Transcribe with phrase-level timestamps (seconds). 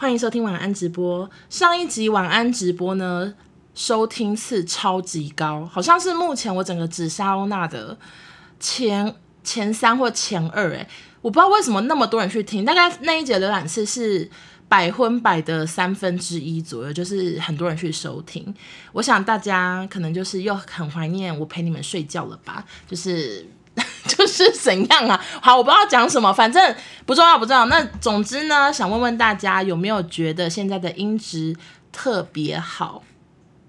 [0.00, 1.28] 欢迎收听晚安直播。
[1.50, 3.34] 上一集晚安直播呢，
[3.74, 7.98] 收听次超级高，好像是目前我整个紫砂欧娜的
[8.58, 10.70] 前前三或前二。
[10.70, 10.88] 诶，
[11.20, 14.26] 我不知道为什么那么多人去听，大概那一节浏览次是
[14.70, 18.54] 百分百的三分之一左右，就是很多人去收听。
[18.92, 23.46] 我想大家可能就是又很怀念我陪你们睡觉了吧，就是。
[24.16, 25.20] 就是怎样啊？
[25.40, 26.74] 好，我不知道讲什么，反正
[27.06, 27.66] 不重要，不重要。
[27.66, 31.54] 那总之呢，想问问大家有没有觉得现在的音质
[31.92, 33.04] 特别好？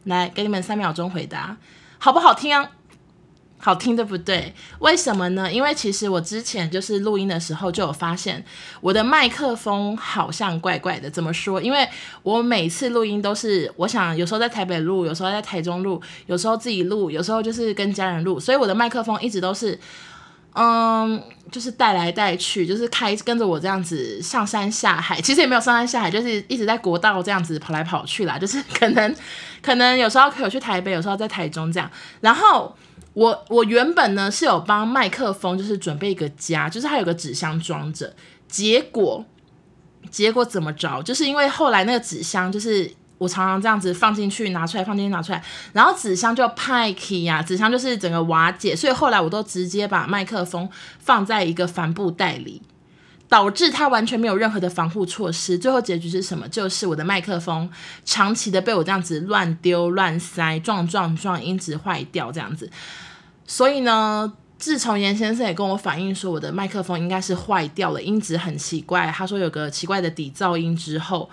[0.06, 1.58] 来，给你们三秒钟回答，
[2.00, 2.72] 好不好听啊？
[3.64, 4.56] 好听对不对？
[4.80, 5.52] 为什么呢？
[5.52, 8.44] 因为其实我之前就是录音的时候就有发现
[8.82, 11.08] 我的麦克风好像怪怪的。
[11.08, 11.62] 怎么说？
[11.62, 11.88] 因为
[12.24, 19.80] 我每次录音都是，我想有时候在台北录，有时候在台中录，有时候自己录，有时候就是跟家人录，所以我的麦克风一直都是。
[20.54, 28.38] 嗯，就是带来带去，就是开跟着我这样子上山下海，其实也没有上山下海，就是一直在国道这样子跑来跑去啦。
[28.38, 29.16] 就是可能
[29.62, 31.90] 可能有时候可以去台北，有时候在台中这样。
[32.20, 32.76] 然后
[33.14, 38.14] 我我原本呢是有帮麦克风就是准备一个夹，就是它有个纸箱装着。
[38.48, 39.24] 结果
[40.10, 41.02] 结果怎么着？
[41.02, 42.92] 就是因为后来那个纸箱就是。
[43.22, 52.64] 我常常这样子放进去，拿出来，放进去，拿出来，然后纸箱就派起呀，纸箱就是整个瓦解，所以后来我都直接把麦克风放在一个帆布袋里，
[53.30, 55.56] 导致它完全没有任何的防护措施。
[55.56, 56.48] 最后结局是什么？
[56.48, 57.70] 就是我的麦克风
[58.04, 62.68] 长期的被我这样子乱丢、乱塞、撞撞撞，音质坏掉这样子。
[63.46, 71.30] 所以呢，自从严先生也跟我反映说我的麦克风应该是坏掉了，音质很奇怪，他说有个奇怪的底噪音之后。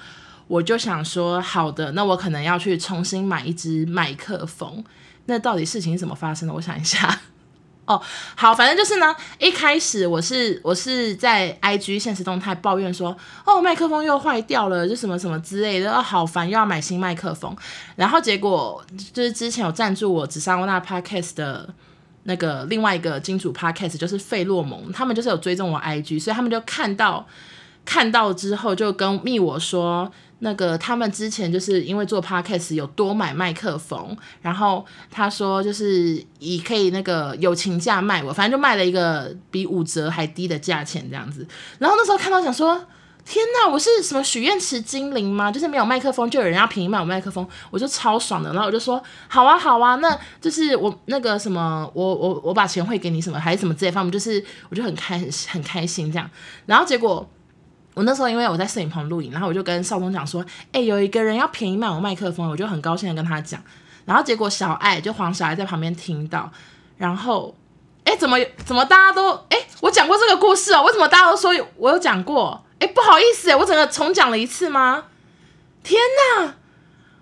[0.48, 4.82] 我就想说，好的，那我可能要去重新买一支麦克风。
[5.26, 6.54] 那到底事情是怎么发生的？
[6.54, 7.20] 我想一下。
[7.84, 7.98] 哦，
[8.34, 17.56] 好，反正就是呢，一开始我是我是在 IG 现实动态抱怨说，哦，麦克风又坏掉了，就什么什么之类的，哦，好烦，又要买新麦克风。
[17.96, 21.74] 然后结果就是之前有赞助我紫砂欧娜 Podcast 的
[22.24, 27.26] 那个另外一个金主 Podcast，就是费洛蒙，他们就是有追踪我 IG，所以他们就看到
[27.86, 30.10] 看到之后就跟密我说。
[30.40, 41.44] 那个他们之前就是因为做 podcast 有多买麦克风，然后他说就是以可以那个友情价卖我，反正就卖了一个比五折还低的价钱这样子。
[41.78, 42.86] 然后那时候看到想说，
[43.24, 45.50] 天哪，我是什么许愿池精灵吗？
[45.50, 48.52] 就是没有麦克风就有人要便宜卖我麦克风，我就超爽的。
[48.52, 56.30] 然后我就说好啊好啊，那就是我那个什么，我我我把钱汇给你什么还是什么之类，反正就是我就很开很很开心这样。
[56.66, 57.28] 然后结果。
[57.98, 63.60] 我那时候因为我在摄影棚录影，然后我就跟少东讲说，哎、有一个人要便宜卖我麦克风，我就很高兴的跟他讲。
[64.04, 66.48] 然后结果小爱就黄小爱在旁边听到，
[66.96, 67.52] 然后，
[68.04, 72.64] 哎、怎么怎么大家都，哎、我讲过这个故事哦，为什么大家都说我有讲过？
[72.78, 75.06] 哎、不好意思，我整个重讲了一次吗？
[75.82, 76.00] 天
[76.38, 76.54] 哪，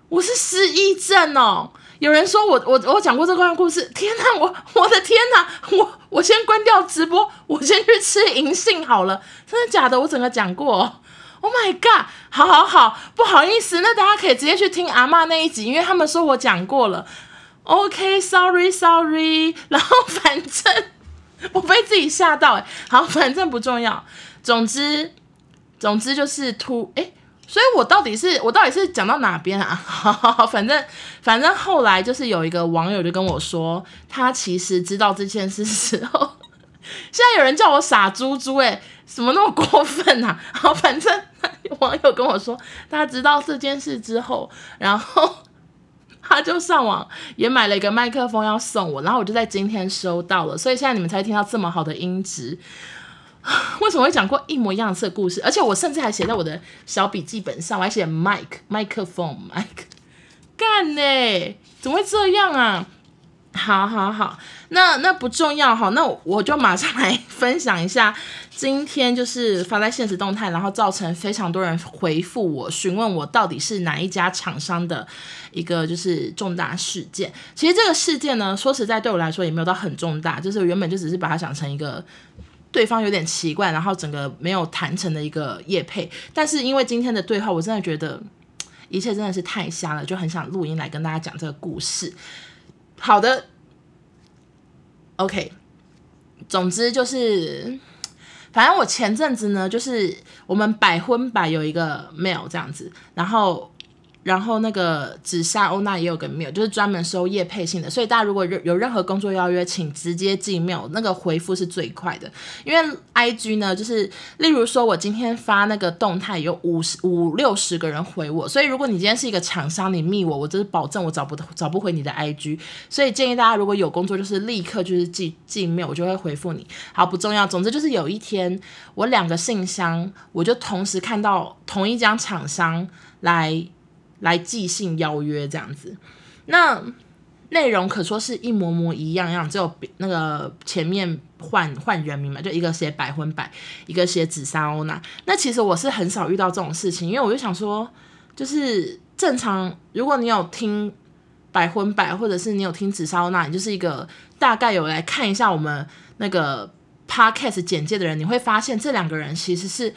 [0.09, 1.71] 我是失忆症哦。
[1.99, 9.99] 有人说我我我讲过这段故事，天哪，我我的天哪，我我先关掉直播，我先去吃银杏好了，真的假的？
[9.99, 10.99] 我整个讲过哦
[11.41, 17.05] ，Oh my god，好好好，不好意思，那大家可以直接去听阿嬷那一集，因为他们说我讲过了
[17.63, 20.83] ，OK，Sorry Sorry， 然后反正
[21.53, 24.05] 我被自己吓到，哎，好，反正不重要，
[24.43, 25.13] 总之
[25.79, 27.11] 总之就是突哎。
[27.47, 29.79] 所以我到底是我到底是讲到哪边啊？
[30.51, 30.83] 反正
[31.21, 36.33] 反正后来就是有一个网友就跟我说，他其实知道这件事之后，
[37.09, 40.37] 现在有人叫我傻猪猪，诶，什么那么过分啊？
[40.51, 41.21] 好， 反正
[41.79, 42.59] 网友跟我说，
[42.89, 45.37] 他知道这件事之后，然后
[46.21, 52.59] 他就上网也买了一个麦克风要送我，然后我就在今天收到了，所以现在你们才听到这么好的音质。
[53.79, 55.41] 为什么会讲过一模一样的故事？
[55.43, 59.85] 而且我甚至还写在我的小笔记本上，我还写 mic 麦克风 mic，
[60.57, 61.55] 干呢？
[61.79, 62.85] 怎么会这样啊？
[63.53, 64.37] 好好好，
[64.69, 68.13] 那那不重要哈，那我就马上来分享一下
[68.51, 75.07] 今天就是发在现实动态，然后造成非常多人回复我，询问我到底是哪一家厂商的
[75.51, 77.33] 一个就是重大事件。
[77.55, 82.03] 其实这个事件呢，说实在对我来说也没有到很重大，就是原本就只是把它想成一个。
[82.71, 88.21] 对方有点奇怪，然后整个没有谈成的一个业配，但是因为今天的对话，我真的觉得
[88.89, 92.13] 一切真的是太瞎了，就很想录音来跟大家讲这个故事。
[92.99, 93.45] 好的
[95.15, 95.51] ，OK，
[96.47, 97.79] 总之就是，
[98.51, 100.15] 反正我前阵子呢，就是
[100.45, 103.71] 我们百分百有一个 mail 这样子，然后。
[104.27, 112.29] 然后那个紫砂欧娜也有个 mail，就是专门收业配信的，所以大家如果有任何工作邀约，请直接寄 mail，那个回复是最快的。
[112.65, 122.59] 因为 IG 呢，就是例如说我今天发那个动态，有五十五六十个人回我，所以如果你今天是一个厂商，你密我，我就是保证我找不找不回你的 IG。
[122.89, 126.67] 所以建议大家如果有工作，就是立刻就是寄寄 mail，我就会回复你。
[126.91, 128.59] 好，不重要，总之就是有一天
[128.93, 132.85] 我两个信箱，我就同时看到同一家厂商
[133.21, 133.65] 来。
[134.19, 135.95] 来寄信邀约这样子，
[136.47, 136.81] 那
[137.49, 143.51] 内容可说是一模模一样样，只有那个前面换换人名嘛，就一个写百分百，
[143.85, 145.01] 一个写紫砂欧娜。
[145.25, 147.89] 那其实我是很少遇到这种事情，因为我就想说，
[148.35, 150.91] 就是正常，如果你有听
[151.51, 154.07] 百分百，或者是你有听紫砂欧娜，你就是一个
[154.39, 155.87] 大概有来看一下我们
[156.17, 156.69] 那个
[157.07, 159.93] podcast 简介的人，你会发现这两个人其实是。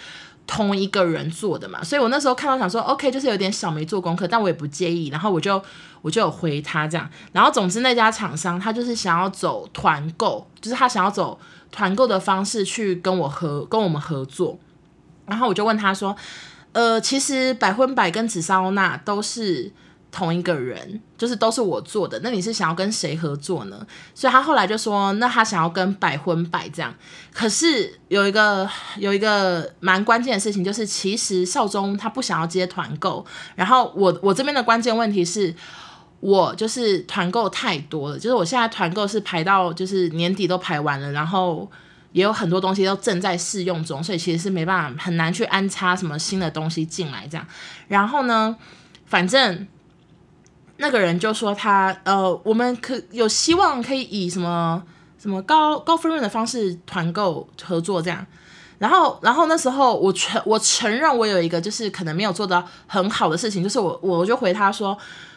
[0.53, 5.63] 同一个人做的嘛，所以我那时候看到想说，OK，就是有点小没做功课，但我也不介意，然后我就
[6.03, 11.39] 我就有回他这样，然后总之那家厂商他就是想要走团购，就是他想要走
[11.71, 14.59] 团购的方式去跟我合跟我们合作，
[15.27, 16.17] 然后我就问他说，
[16.73, 19.73] 呃，其实百分百跟紫砂欧娜都是。
[20.13, 23.87] 同一个人，就是都是我做的，那你是想要跟谁合作呢？
[24.13, 26.93] 所以他后来就说，那他想要跟百分百这样。
[27.33, 33.25] 可是有一个有一个蛮关键的事情，就是其实少宗他不想要接团购。
[33.55, 35.55] 然后我我这边的关键问题是，
[36.19, 41.71] 我就是团购太多了，就是我现在团购是排到就是年底都排完了，然后
[42.11, 47.47] 也有很多东西都正在试用中，所以其实是没办法很难去安插什么新的东西进来这样。
[47.87, 48.57] 然后呢，
[49.07, 49.69] 反正。
[50.83, 54.83] 那个人就说他呃，我们可有希望可以以什么
[55.19, 58.27] 什么高高分润的方式团购合作这样，
[58.79, 64.97] 然后然后那时候我承我承认我有一个就是可能没有做到很好的事情，就是我我就回他说，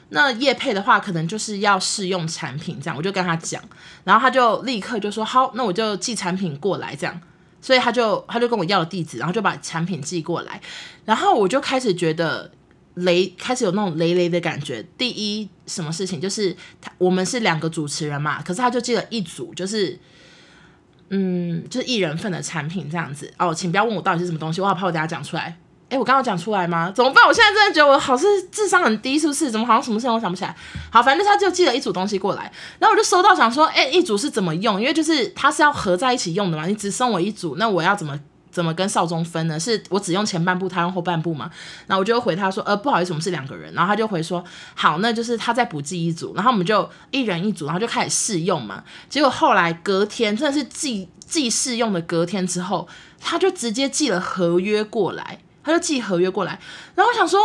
[0.10, 3.62] 那叶配的话可能就是要试用产品这样，我就跟他讲，
[4.06, 7.20] 然后他就立刻就说好，那我就寄产品过来这样，
[7.60, 10.62] 所以他就他就跟我要了地址，然后就把产品寄过来，
[11.04, 12.50] 然后我就开始觉得。
[12.96, 14.86] 雷开始有那种雷雷的感觉。
[14.98, 19.98] 第一，什么事情就是他我们是两个主持人嘛，可是他就寄了一组，就是
[21.10, 23.32] 嗯，就是一人份的产品这样子。
[23.38, 25.58] 哦，请不要问我到底是什么东西，我好怕我等下讲出来。
[25.90, 26.92] 诶，我刚刚讲出来吗？
[26.96, 27.24] 怎么办？
[27.28, 29.52] 我现在真的觉得我好是智商很低，是不是？
[29.52, 30.56] 怎么好像什么事情我想不起来？
[30.92, 34.82] 好，反正他就寄了一组东西过来，然后我就收到想说，诶，一组是怎么用？
[34.82, 38.20] 因为就是他是要合在一起用的嘛，你只送我一组，那我要怎么？
[38.54, 39.60] 怎么跟少宗分呢？
[39.60, 41.50] 是我只用前半部，他用后半部嘛？
[41.88, 43.74] 然后我就回他说，呃，不好意思，我们是两个人。
[43.74, 44.44] 然后他就回说，
[44.76, 48.84] 好，那就是他再补寄一组，然后我们就一人一组，然后就开始试用嘛。
[49.10, 52.88] 结果后来隔天，真的是寄寄试用的隔天之后，
[53.20, 56.60] 他就直接寄了合约过来，他就寄合约过来。
[56.94, 57.40] 然后我想说。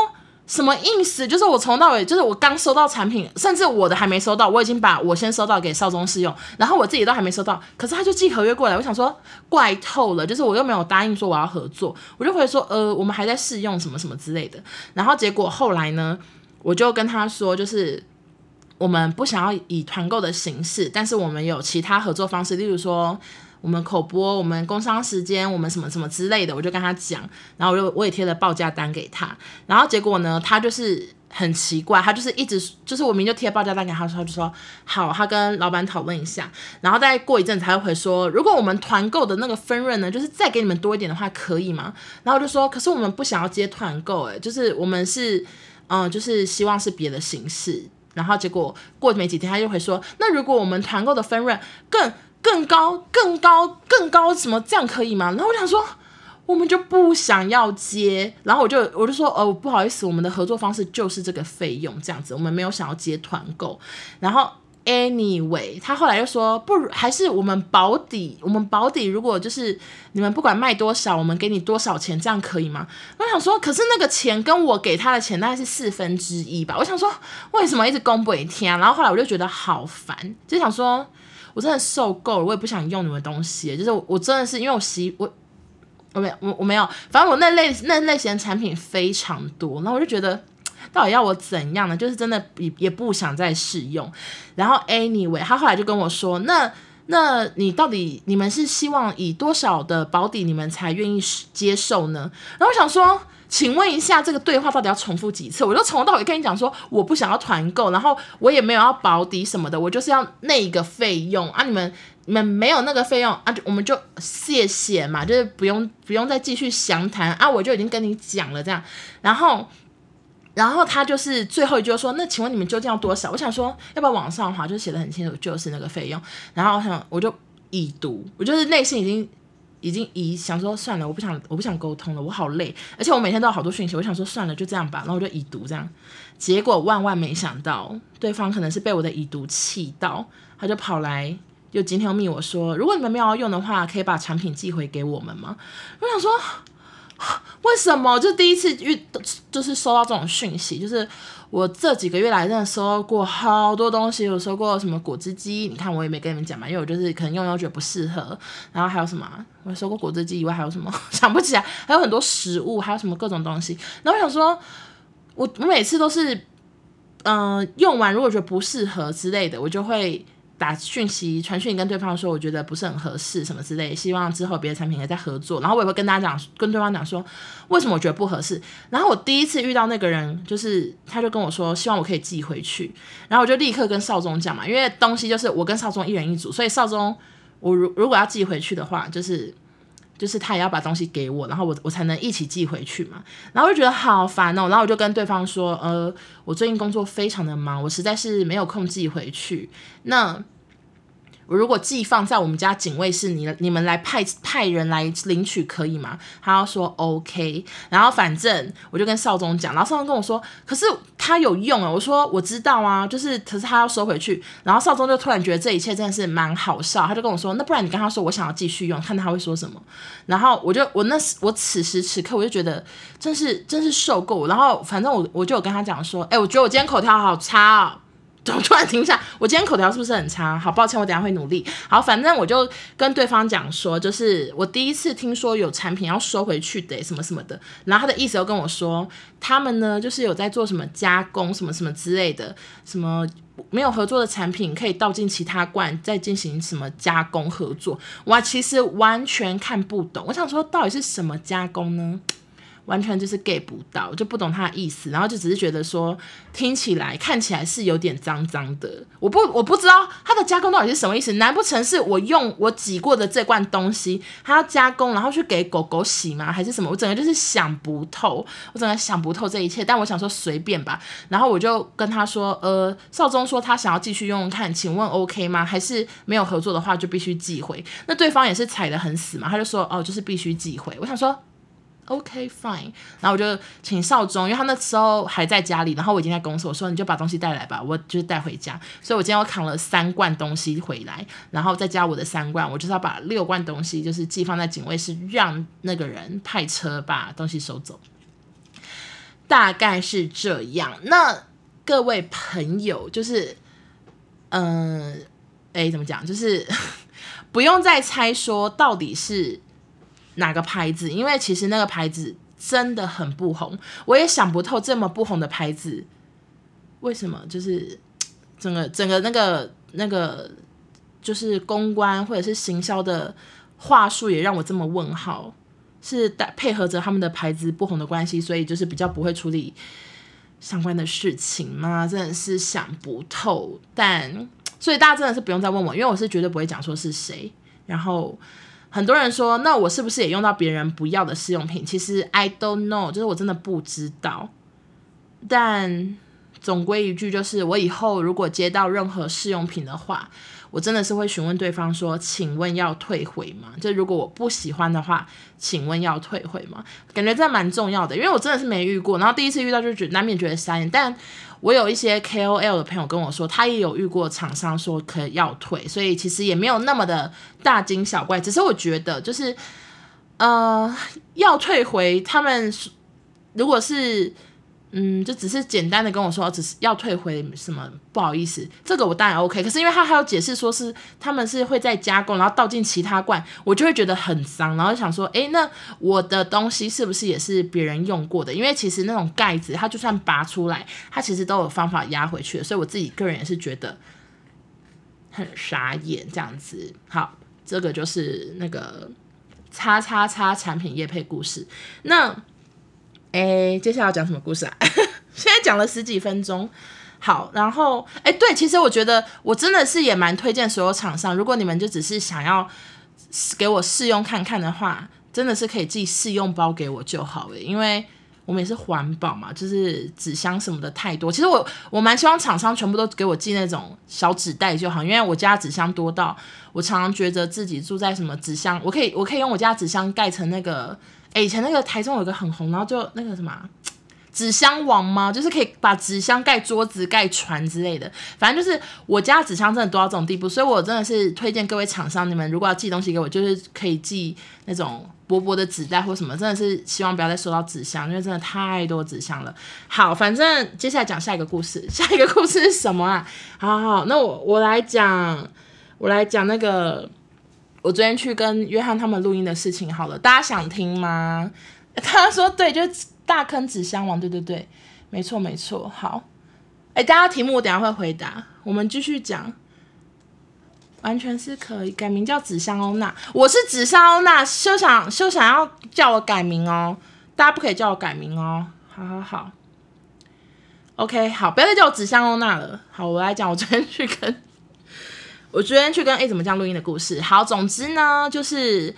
[0.49, 1.29] 什么意思？
[1.29, 9.15] 就是我从到尾，就是我刚收到产品，甚至我的还没收到，我已经把我先收到给少中试用，然后我自己都还没收到，可是他就寄合约过来，我想说
[9.51, 14.59] 怪透了，就是我又没有答应说我要合作，我就回说呃，我们还在试用什么什么之类的，
[14.95, 16.19] 然后结果后来呢，
[16.63, 18.03] 我就跟他说，就是
[18.79, 23.19] 我们不想要以团购的形式，但是我们有其他合作方式，例如说。
[23.61, 34.53] 我们口播，我们工商时间，我们什么什么之类的，我就跟他讲，然后我就我也贴了报价单给他，然后结果呢，他就是很奇怪，他就是一直就是我明就贴报价单给他，他就说
[34.85, 36.51] 好，他跟老板讨论一下，
[36.81, 41.93] 然后再过一阵子他又会说，如果我们团购的那个分润呢，就是再给你们多一点的话，可以吗？
[42.23, 45.45] 然后我就说，可是我们不想要接团购，诶，就是我们是
[45.89, 47.83] 嗯，就是希望是别的形式，
[48.15, 51.59] 然后结果过没几天他就会说，那如果我们团购的分润
[51.91, 55.33] 更更高、更高、更高，什么这样可以吗？
[55.33, 55.85] 然后我想说，
[56.47, 63.79] 我们就不想要接，然后我就我就说，哦，不好意思，我们的合作方式就是这个费用这样子，我们没有想要接团购。
[64.21, 64.49] 然后
[64.87, 69.79] anyway，他后来又说，不如还是我们保底，我们保底，如果就是
[70.13, 72.87] 你们不管卖多少，我们给你多少钱，这样可以吗？
[73.19, 76.77] 我想说，可是那个钱跟我给他的钱大概是四分之一吧。
[76.79, 77.13] 我想说，
[77.51, 78.79] 为什么一直公布一天？
[78.79, 80.17] 然后后来我就觉得好烦，
[80.47, 81.07] 就想说。
[81.59, 83.77] 我真的受够了，我也不想用你们东西。
[83.77, 85.29] 就是我，我真的是因为我习我
[86.13, 90.41] 我没有我我没有，反正我那类那类型的产品非常多，然后我就觉得
[90.93, 91.97] 到底要我怎样呢？
[91.97, 94.09] 就是真的也也不想再试用。
[94.55, 96.73] 然后 anyway，他后来就跟我说，那
[97.07, 101.21] 那你到底你们是希望以多少的保底你们才愿意
[101.53, 102.31] 接受呢？
[102.57, 103.21] 然后我想说。
[103.49, 105.65] 请问一下，这个对话到底要重复几次？
[105.65, 111.65] 我就从头到尾跟你讲说，我不想要团购，然后我也没有要保底什么的，我就是要那个费用啊！
[111.65, 111.93] 你们
[112.27, 117.49] 你们没有那个费用啊，我们就谢谢嘛，就是不用不用再继续详谈啊！
[117.49, 118.83] 我就已经跟你讲了这样，
[119.23, 119.67] 然后
[120.53, 126.21] 然后他就是最后一句说：“那请问你们究竟要多少？”我想说，要不要往上滑，就写的很清楚，就是那个费用。
[126.53, 127.35] 然后我想，我就
[127.71, 129.29] 已读，我就是内心已经
[129.81, 135.01] 已经已想说算了，我不想我不想沟通了，我好累，而且我每天都有好多讯息，我想说算了，就这样吧。
[135.01, 135.89] 然后我就已读这样，
[136.39, 140.27] 结果万万没想到，对方可能是被我的已读气到，
[140.59, 141.37] 他就跑来，
[141.73, 145.57] 就今天又密我说，如果你们没有要用的话，可以把产品寄回给我们吗？
[146.01, 146.31] 我想说。
[147.63, 149.05] 为什么就第一次遇
[149.51, 150.79] 就是收到这种讯息？
[150.81, 151.07] 就是
[151.51, 158.39] 我这几个月来真的收到过好多东西，有收过什么果汁机，你看我也没跟你们讲嘛，因为我就是可能用用觉得不适合。
[158.73, 159.27] 然后还有什么？
[159.65, 160.93] 我收过果汁机以外还有什么？
[161.11, 163.79] 想不起来，还有很多食物，还有什么各种东西。
[164.03, 164.59] 然后我想说，
[165.35, 166.47] 我我每次都是，
[167.25, 170.25] 嗯、用完如果觉得不适合之类的，我就会。
[170.59, 175.61] 打讯息传讯跟对方说，我觉得不是很合适，什么之类，希望之后别的产品也在合作。
[175.61, 177.25] 然后我也会跟大家讲，跟对方讲说，
[177.69, 178.61] 为什么我觉得不合适。
[178.91, 182.93] 然后我第一次遇到那个人，就是他就跟我说，希望我可以寄回去。
[183.29, 187.17] 然后我就立刻跟少宗讲嘛，因为东西就是我跟少宗一人一组，所以少宗
[187.61, 189.55] 我如如果要寄回去的话，就是。
[190.19, 193.23] 就是他也要把东西给我，然后我我才能一起寄回去嘛。
[193.53, 196.13] 然后我就觉得好烦哦，然后我就跟对方说，呃，
[196.45, 199.71] 我最近工作非常的忙，我实在是没有空寄回去。
[200.03, 200.45] 那。
[201.49, 206.19] 我如果寄放在我们家警卫室，你你们来派派人来领取可以吗？
[206.43, 210.85] 他要说 OK，然后反正我就跟少宗讲，然后少宗跟我说，可是
[211.17, 211.91] 他有用啊。
[211.91, 214.45] 我说我知道啊，就是可是他要收回去。
[214.63, 219.83] 然后少宗就突然觉得这一切真的是蛮好笑，他就跟我说，那不然你跟他说我想要继续用，看他会说什么。
[220.27, 222.85] 然后我就我那时我此时此刻我就觉得
[223.19, 224.47] 真是真是受够。
[224.47, 227.93] 然后反正我我就有跟他讲说，哎，我觉得我今天口条好差哦。
[228.47, 230.59] 我 突然停下，我今天口条是不是很差？
[230.59, 231.65] 好抱歉，我等下会努力。
[231.89, 232.67] 好，反正我就
[232.97, 237.61] 跟对方讲说，就是我第一次听说有产品要收回去的，什么什么的。
[237.85, 239.07] 然后他的意思又跟我说，
[239.39, 243.27] 他们呢就是有在做什么加工，什么什么之类的，什么
[243.71, 247.99] 没有合作的产品可以倒进其他罐，再进行什么加工合作。
[248.25, 252.21] 我其实完全看不懂，我想说到底是什么加工呢？
[252.89, 256.17] 完全就是 get 不到，就不懂他的意思，然后就只是觉得说
[256.55, 261.35] 听起来看起来是有点脏脏的，我不我不知道它的加工到底是什么意思？
[261.35, 266.51] 难不成是我用我挤过的这罐东西，它要加工，然后去给狗狗洗吗？
[266.51, 266.89] 还是什么？
[266.89, 269.85] 我整个就是想不透，我整个想不透这一切。
[269.85, 275.65] 但我想说随便吧，然后我就跟他说，呃，少宗说他想要继续用用看，请问 OK 吗？
[275.65, 277.85] 还是没有合作的话就必须寄回？
[278.07, 280.97] 那对方也是踩得很死嘛，他就说哦，就是必须寄回。
[281.01, 281.39] 我想说。
[282.09, 298.01] OK fine，然后我就请少宗，因为他那时候还在家里，然后我已经在公司，我说你就把东西带来吧，我就是带回家，所以我今天我扛了三罐东西回来，然后再加我的三罐，我就是要把六罐东西就是寄放在警卫室，让那个人派车把东西收走，
[299.47, 300.95] 大概是这样。
[301.03, 301.45] 那
[301.85, 303.57] 各位朋友，就是，
[304.49, 305.17] 嗯、呃，
[305.75, 306.25] 哎，怎么讲？
[306.25, 306.67] 就是
[307.53, 309.61] 不用再猜说到底是。
[310.39, 311.11] 哪个牌子？
[311.11, 316.05] 因为其实那个牌子真的很不红，我也想不透这么不红的牌子
[317.01, 317.99] 为什么就是
[318.59, 320.51] 整个整个那个那个
[321.23, 323.35] 就是公关或者是行销的
[323.77, 325.55] 话术也让我这么问号，
[326.03, 329.73] 是配合着他们的牌子不红的关系，所以就是比较不会处理
[330.61, 332.07] 相关的事情吗？
[332.07, 333.79] 真的是想不透。
[333.95, 334.49] 但
[334.81, 337.53] 所以大家真的是不用再问我，因为我是绝对不会讲说是谁，
[337.87, 338.39] 然后。
[338.91, 341.85] 很多人说，那我是不是也用到别人不要的试用品？
[341.85, 344.49] 其实 I don't know，就是我真的不知道。
[345.47, 346.17] 但
[346.61, 350.29] 总归一句，就是我以后如果接到任何试用品的话，
[350.71, 356.85] 我真的是会询问对方说：“请问要退回吗？”就如果我不喜欢的话，请问要退回吗？
[357.15, 361.17] 感觉这蛮重要的，因为我真的是没遇过，然后第一次遇到就觉得难免觉得傻眼，但。
[361.61, 367.33] 我有一些 KOL 的朋友跟我说，他也有遇过厂商说可以要退，所以其实也没有那么的
[367.65, 368.39] 大惊小怪。
[368.39, 369.57] 只是我觉得，就是
[370.37, 370.97] 呃，
[371.35, 372.73] 要退回他们
[373.55, 374.33] 如果是。
[374.91, 379.63] 嗯，就只是简单的跟我说，只是要退回什么，不好意思，这个我当然 OK。
[379.63, 388.55] 可是因为他还有解释说是他们是会再加工，然后倒进其他罐，我就会觉得很脏，然后想说，诶，那我的东西是不是也是别人用过的？
[388.55, 392.63] 因为其实那种盖子，它就算拔出来，它其实都有方法压回去。
[392.63, 393.99] 所以我自己个人也是觉得
[395.31, 396.95] 很傻眼这样子。
[397.09, 399.11] 好，这个就是那个
[399.71, 401.67] 叉叉叉产品业配故事。
[402.05, 402.35] 那。
[403.33, 404.73] 哎，接下来要讲什么故事啊？
[405.35, 406.69] 现在讲了十几分钟，
[407.19, 412.69] 好，然后哎，对，其实我觉得我真的是也蛮推荐所有厂商，如果你们就只是想要
[413.57, 418.05] 给我试用看看的话，真的是可以寄试用包给我就好了，因为
[418.47, 421.31] 我们也是环保嘛，就是纸箱什么的太多。
[421.31, 426.35] 其实我我蛮希望厂商全部都给我寄那种小纸袋就好，因为我家纸箱多到
[426.73, 430.99] 我常常觉得自己住在什么纸箱，我可以我可以用我家纸箱盖成那个，
[431.33, 433.53] 哎，以前那个台中有个很红，然后就那个什么。
[434.31, 435.33] 纸箱王吗？
[435.33, 438.09] 就是可以把纸箱盖桌子、盖船之类的。
[438.39, 446.37] 反正就是我家纸箱真的多到这种地步，所以我真的是推荐各位厂商，你们如果要寄东西给我，就是可以寄那种薄薄的纸袋或什么。
[446.37, 449.53] 真的是希望不要再收到纸箱，因为真的太多纸箱了。
[449.89, 451.85] 好，反正接下来讲下一个故事。
[451.91, 453.27] 下一个故事是什么啊？
[453.59, 455.49] 好好，那我我来讲，
[455.97, 457.11] 我来讲那个
[457.89, 459.93] 我昨天去跟约翰他们录音的事情。
[459.93, 461.51] 好了，大家想听吗？
[461.97, 463.07] 他说对，就是。
[463.29, 464.67] 大坑纸箱王，对对对，
[465.11, 465.87] 没错没错。
[465.95, 466.25] 好，
[466.95, 468.43] 哎，大家题目我等下会回答。
[468.65, 469.53] 我们继续讲，
[471.03, 473.15] 完全是可以改名叫纸箱欧娜。
[473.35, 476.97] 我是纸箱欧娜，休想休想要叫我改名哦，
[477.37, 478.67] 大家不可以叫我改名哦。
[478.89, 479.51] 好好好
[480.97, 482.81] ，OK，好，不要再叫我纸箱欧娜了。
[482.91, 484.43] 好，我来讲我昨天去跟，
[485.51, 487.21] 我昨天去跟 A 怎么讲录音的故事。
[487.21, 488.95] 好，总之呢就是。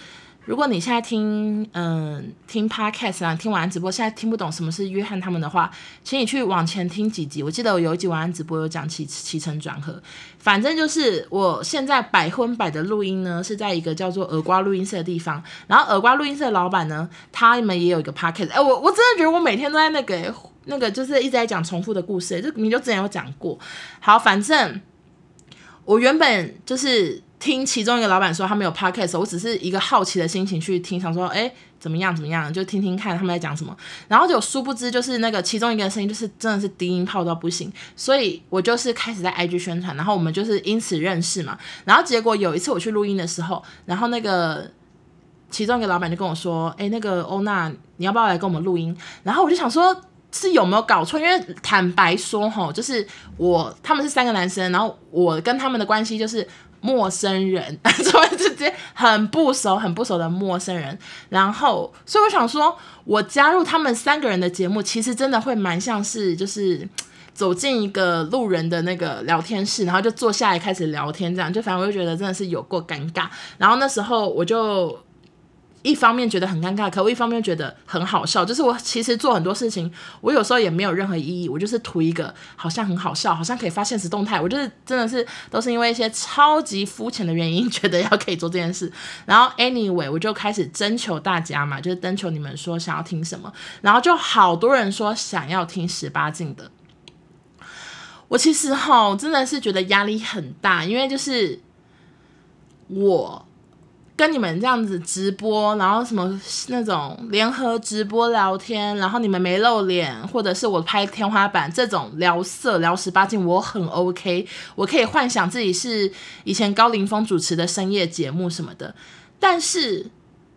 [0.47, 5.71] 如果你现在听，嗯、听 podcast 啊，听晚安直播，现在听不懂什么是约翰他们的话，
[6.03, 7.41] 请你去往前听几集。
[7.41, 10.03] 我记得我有一集晚安直播有讲起起承转合，
[10.39, 15.41] 反正就是我现在百分百的录音呢是在一个叫做耳瓜录音室的地方。
[15.69, 18.51] 然后耳瓜录音室的老板呢，他们也有一个 podcast。
[18.51, 23.57] 哎，我我真的觉得我每天都在那个那个就是一直在讲重复的故事，就你就之前有讲过。
[24.01, 24.81] 好，反正
[25.91, 27.23] 我原本就是。
[27.41, 33.75] 听其中一个老板说他没有 podcast，我只是一个好奇的心情去听，想说，哎，怎么样怎么样，就听听看他们在讲什么。
[34.09, 37.73] 然后就殊不知，就是那个其中一个声音，就是真的是低音炮到不行。
[37.97, 41.57] 所以我就是开始在 IG 宣传，然后我们就是因此认识嘛。
[41.87, 44.71] 然后结果有一次我去录音的时候，然后那个
[45.51, 48.95] 其中一个老板就跟我说，哎，那个欧娜，你要不要来跟我们录音？
[49.23, 49.99] 然后我就想说，
[50.33, 51.19] 是有没有搞错？
[51.19, 53.07] 因为坦白说，吼，就是
[53.37, 56.47] 我他们是三个男生，然后我跟他们的关系就是。
[56.83, 60.99] 陌生人， 所以直接很不熟、很不熟的陌生人。
[61.29, 66.89] 然后，所以我想说，我加入他们三个人的节目，其实真的会蛮像是，就是
[67.35, 73.27] 走进一个路人的那个聊天室，然后就坐下来开始聊天，这样就反正我就觉得真的是有过尴尬。
[73.59, 74.99] 然后那时候我就。
[75.83, 78.45] 一方面觉得很尴尬，可我一方面觉得很好笑。
[78.45, 79.91] 就是我其实做很多事情，
[80.21, 84.39] 我有时候也没有任何意义，我就是图一个好像很好笑，好像可以发现实动态。
[84.39, 88.93] 我就是真的是都是因为一些超级肤浅的原因，觉得要可以做这件事。
[89.25, 96.71] 然后 anyway，我就开始征求大家嘛，就是征求你们说想要听什么，然后就好多人说想要听十八禁的。
[98.29, 101.59] 我其实哈真的是觉得压力很大，因为就是
[102.89, 103.47] 我。
[104.21, 116.13] 跟你们这样子直播，然后什么那种联合直播聊天，然后你们没露脸，或者是我拍天花板这种聊色聊十八禁，我很 OK，我可以幻想自己是
[116.45, 118.95] 以前高凌风主持的深夜节目什么的。
[119.39, 120.05] 但是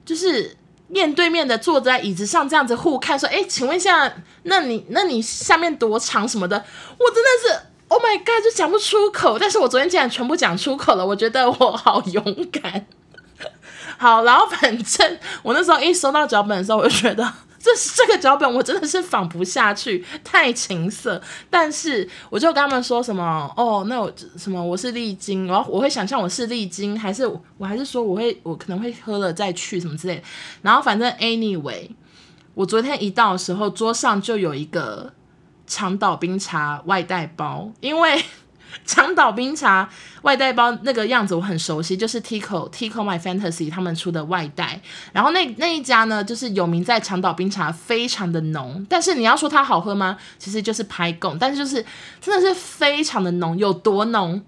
[0.04, 0.58] 就是
[0.89, 9.39] 面对面的坐在椅子上这样子互看，说，哎，请问一下，那你那你下面多长什么的，我真的是 Oh my God，就讲不出口。
[9.39, 12.86] 但是我昨天竟然全部讲出口了，我觉得我好勇敢。
[14.04, 17.24] 好，然后反正我那时候一收到脚本的时候，我就觉得
[17.58, 21.22] 这这个脚本我真的是仿不下去，太情色。
[21.50, 27.26] 但是我就跟他们说什么哦，那我什么我是丽晶，然后我会想象我是丽晶，还是
[27.58, 30.22] 我还是说我会我可能会喝了再去什么之类。
[30.62, 31.89] 然后反正 anyway，
[32.56, 35.13] 我昨天一到的时候，桌上就有一个
[35.66, 38.22] 长岛冰茶外带包，因为。
[38.86, 39.90] 长岛冰茶
[40.24, 44.82] 外带包那个样子我很熟悉，就是 Tico Tico My Fantasy 他们出的外带。
[45.12, 50.18] 然后那那一家呢，就是有名在长岛冰茶非常的浓，但是你要说它好喝吗？
[50.38, 51.86] 其实就是拍供，但是就是
[52.20, 54.42] 真的是非常的浓，有多浓？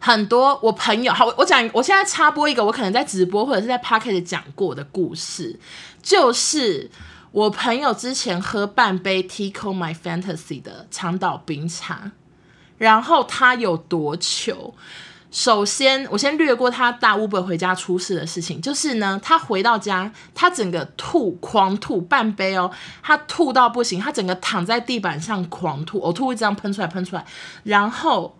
[0.00, 5.58] 很多我朋友，好，我讲，我现在插播一个我可能在直播或者是在 Pocket 讲过的故事，
[6.02, 6.90] 就是
[7.32, 12.12] 我朋友之前喝半杯 Tico My Fantasy 的长岛冰茶。
[12.84, 14.74] 然后他有多糗？
[15.30, 18.60] 首先，我先略过他搭 Uber 回家出事的事情。
[18.60, 22.70] 就是呢，他回到家，他整个吐，狂吐半杯哦，
[23.02, 27.24] 他吐到不行，他整个躺在地板上狂吐，呕吐会这样喷出来，喷出来。
[27.62, 28.36] 然后，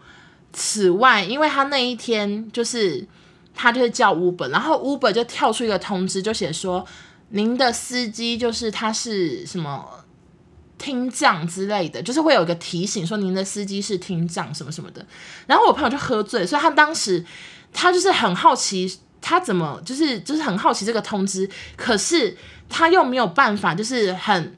[0.53, 3.09] 此外，因为他那一天就是
[3.55, 6.87] 他就是叫 Uber，然后 Uber 就跳出一个通知，就写说
[7.31, 10.04] 您的司机就是他是什么。
[10.85, 15.07] 听障之类的，就是会有一个提醒说您的司机是听障什么什么的。
[15.47, 17.25] 然后我朋友就喝醉，所以他当时
[17.73, 22.37] 他就是很好奇，他怎么就是就是很好奇这个通知，可是
[22.69, 24.57] 他又没有办法，就是很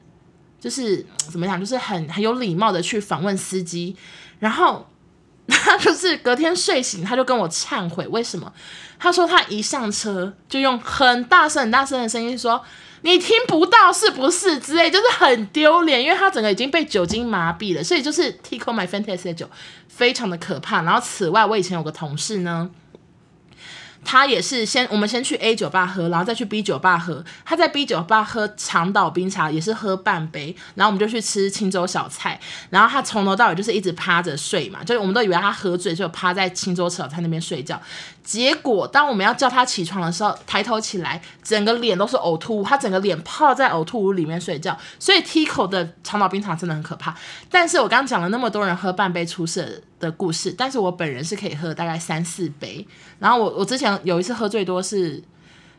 [0.59, 3.95] 就是怎么讲，就是很很有礼貌的去访问司机，
[4.39, 4.85] 然后
[5.47, 8.51] 他就是隔天睡醒，他就跟我忏悔，为什么？
[8.99, 12.61] 他说他一上车就用很大声、很大声的声音说
[13.01, 19.49] ：“你听不到是不是？”之类，就是很丢脸，因为他整个已经被酒精麻痹了，所以就是 Tico My Fantasy 的酒
[19.87, 20.81] 非常的可怕。
[20.81, 22.69] 然后此外，我以前有个同事呢。
[24.09, 27.21] 他也是先，我们先去 A 酒吧喝，然后再去 B 酒吧喝。
[27.43, 32.39] 他在 B 酒吧喝长岛冰茶，也是喝半杯，然后我们就去吃青州小菜。
[32.69, 37.77] 然后他从头到尾就是一直趴着睡嘛，就是我们都以为他喝醉，就趴在青州小菜那边睡觉。
[38.23, 44.77] 结果，当我们要叫他起床的时候，抬头起来，整个脸都是呕吐物，他整个脸泡在呕吐物里面睡觉。
[44.97, 47.13] 所以 Tico 的长岛冰茶真的很可怕。
[47.51, 52.85] 但是我刚刚讲了那么多人喝半杯出事的故事，但是我本人是可以喝大概三四杯。
[53.19, 55.23] 然后我我之前有一次喝最多是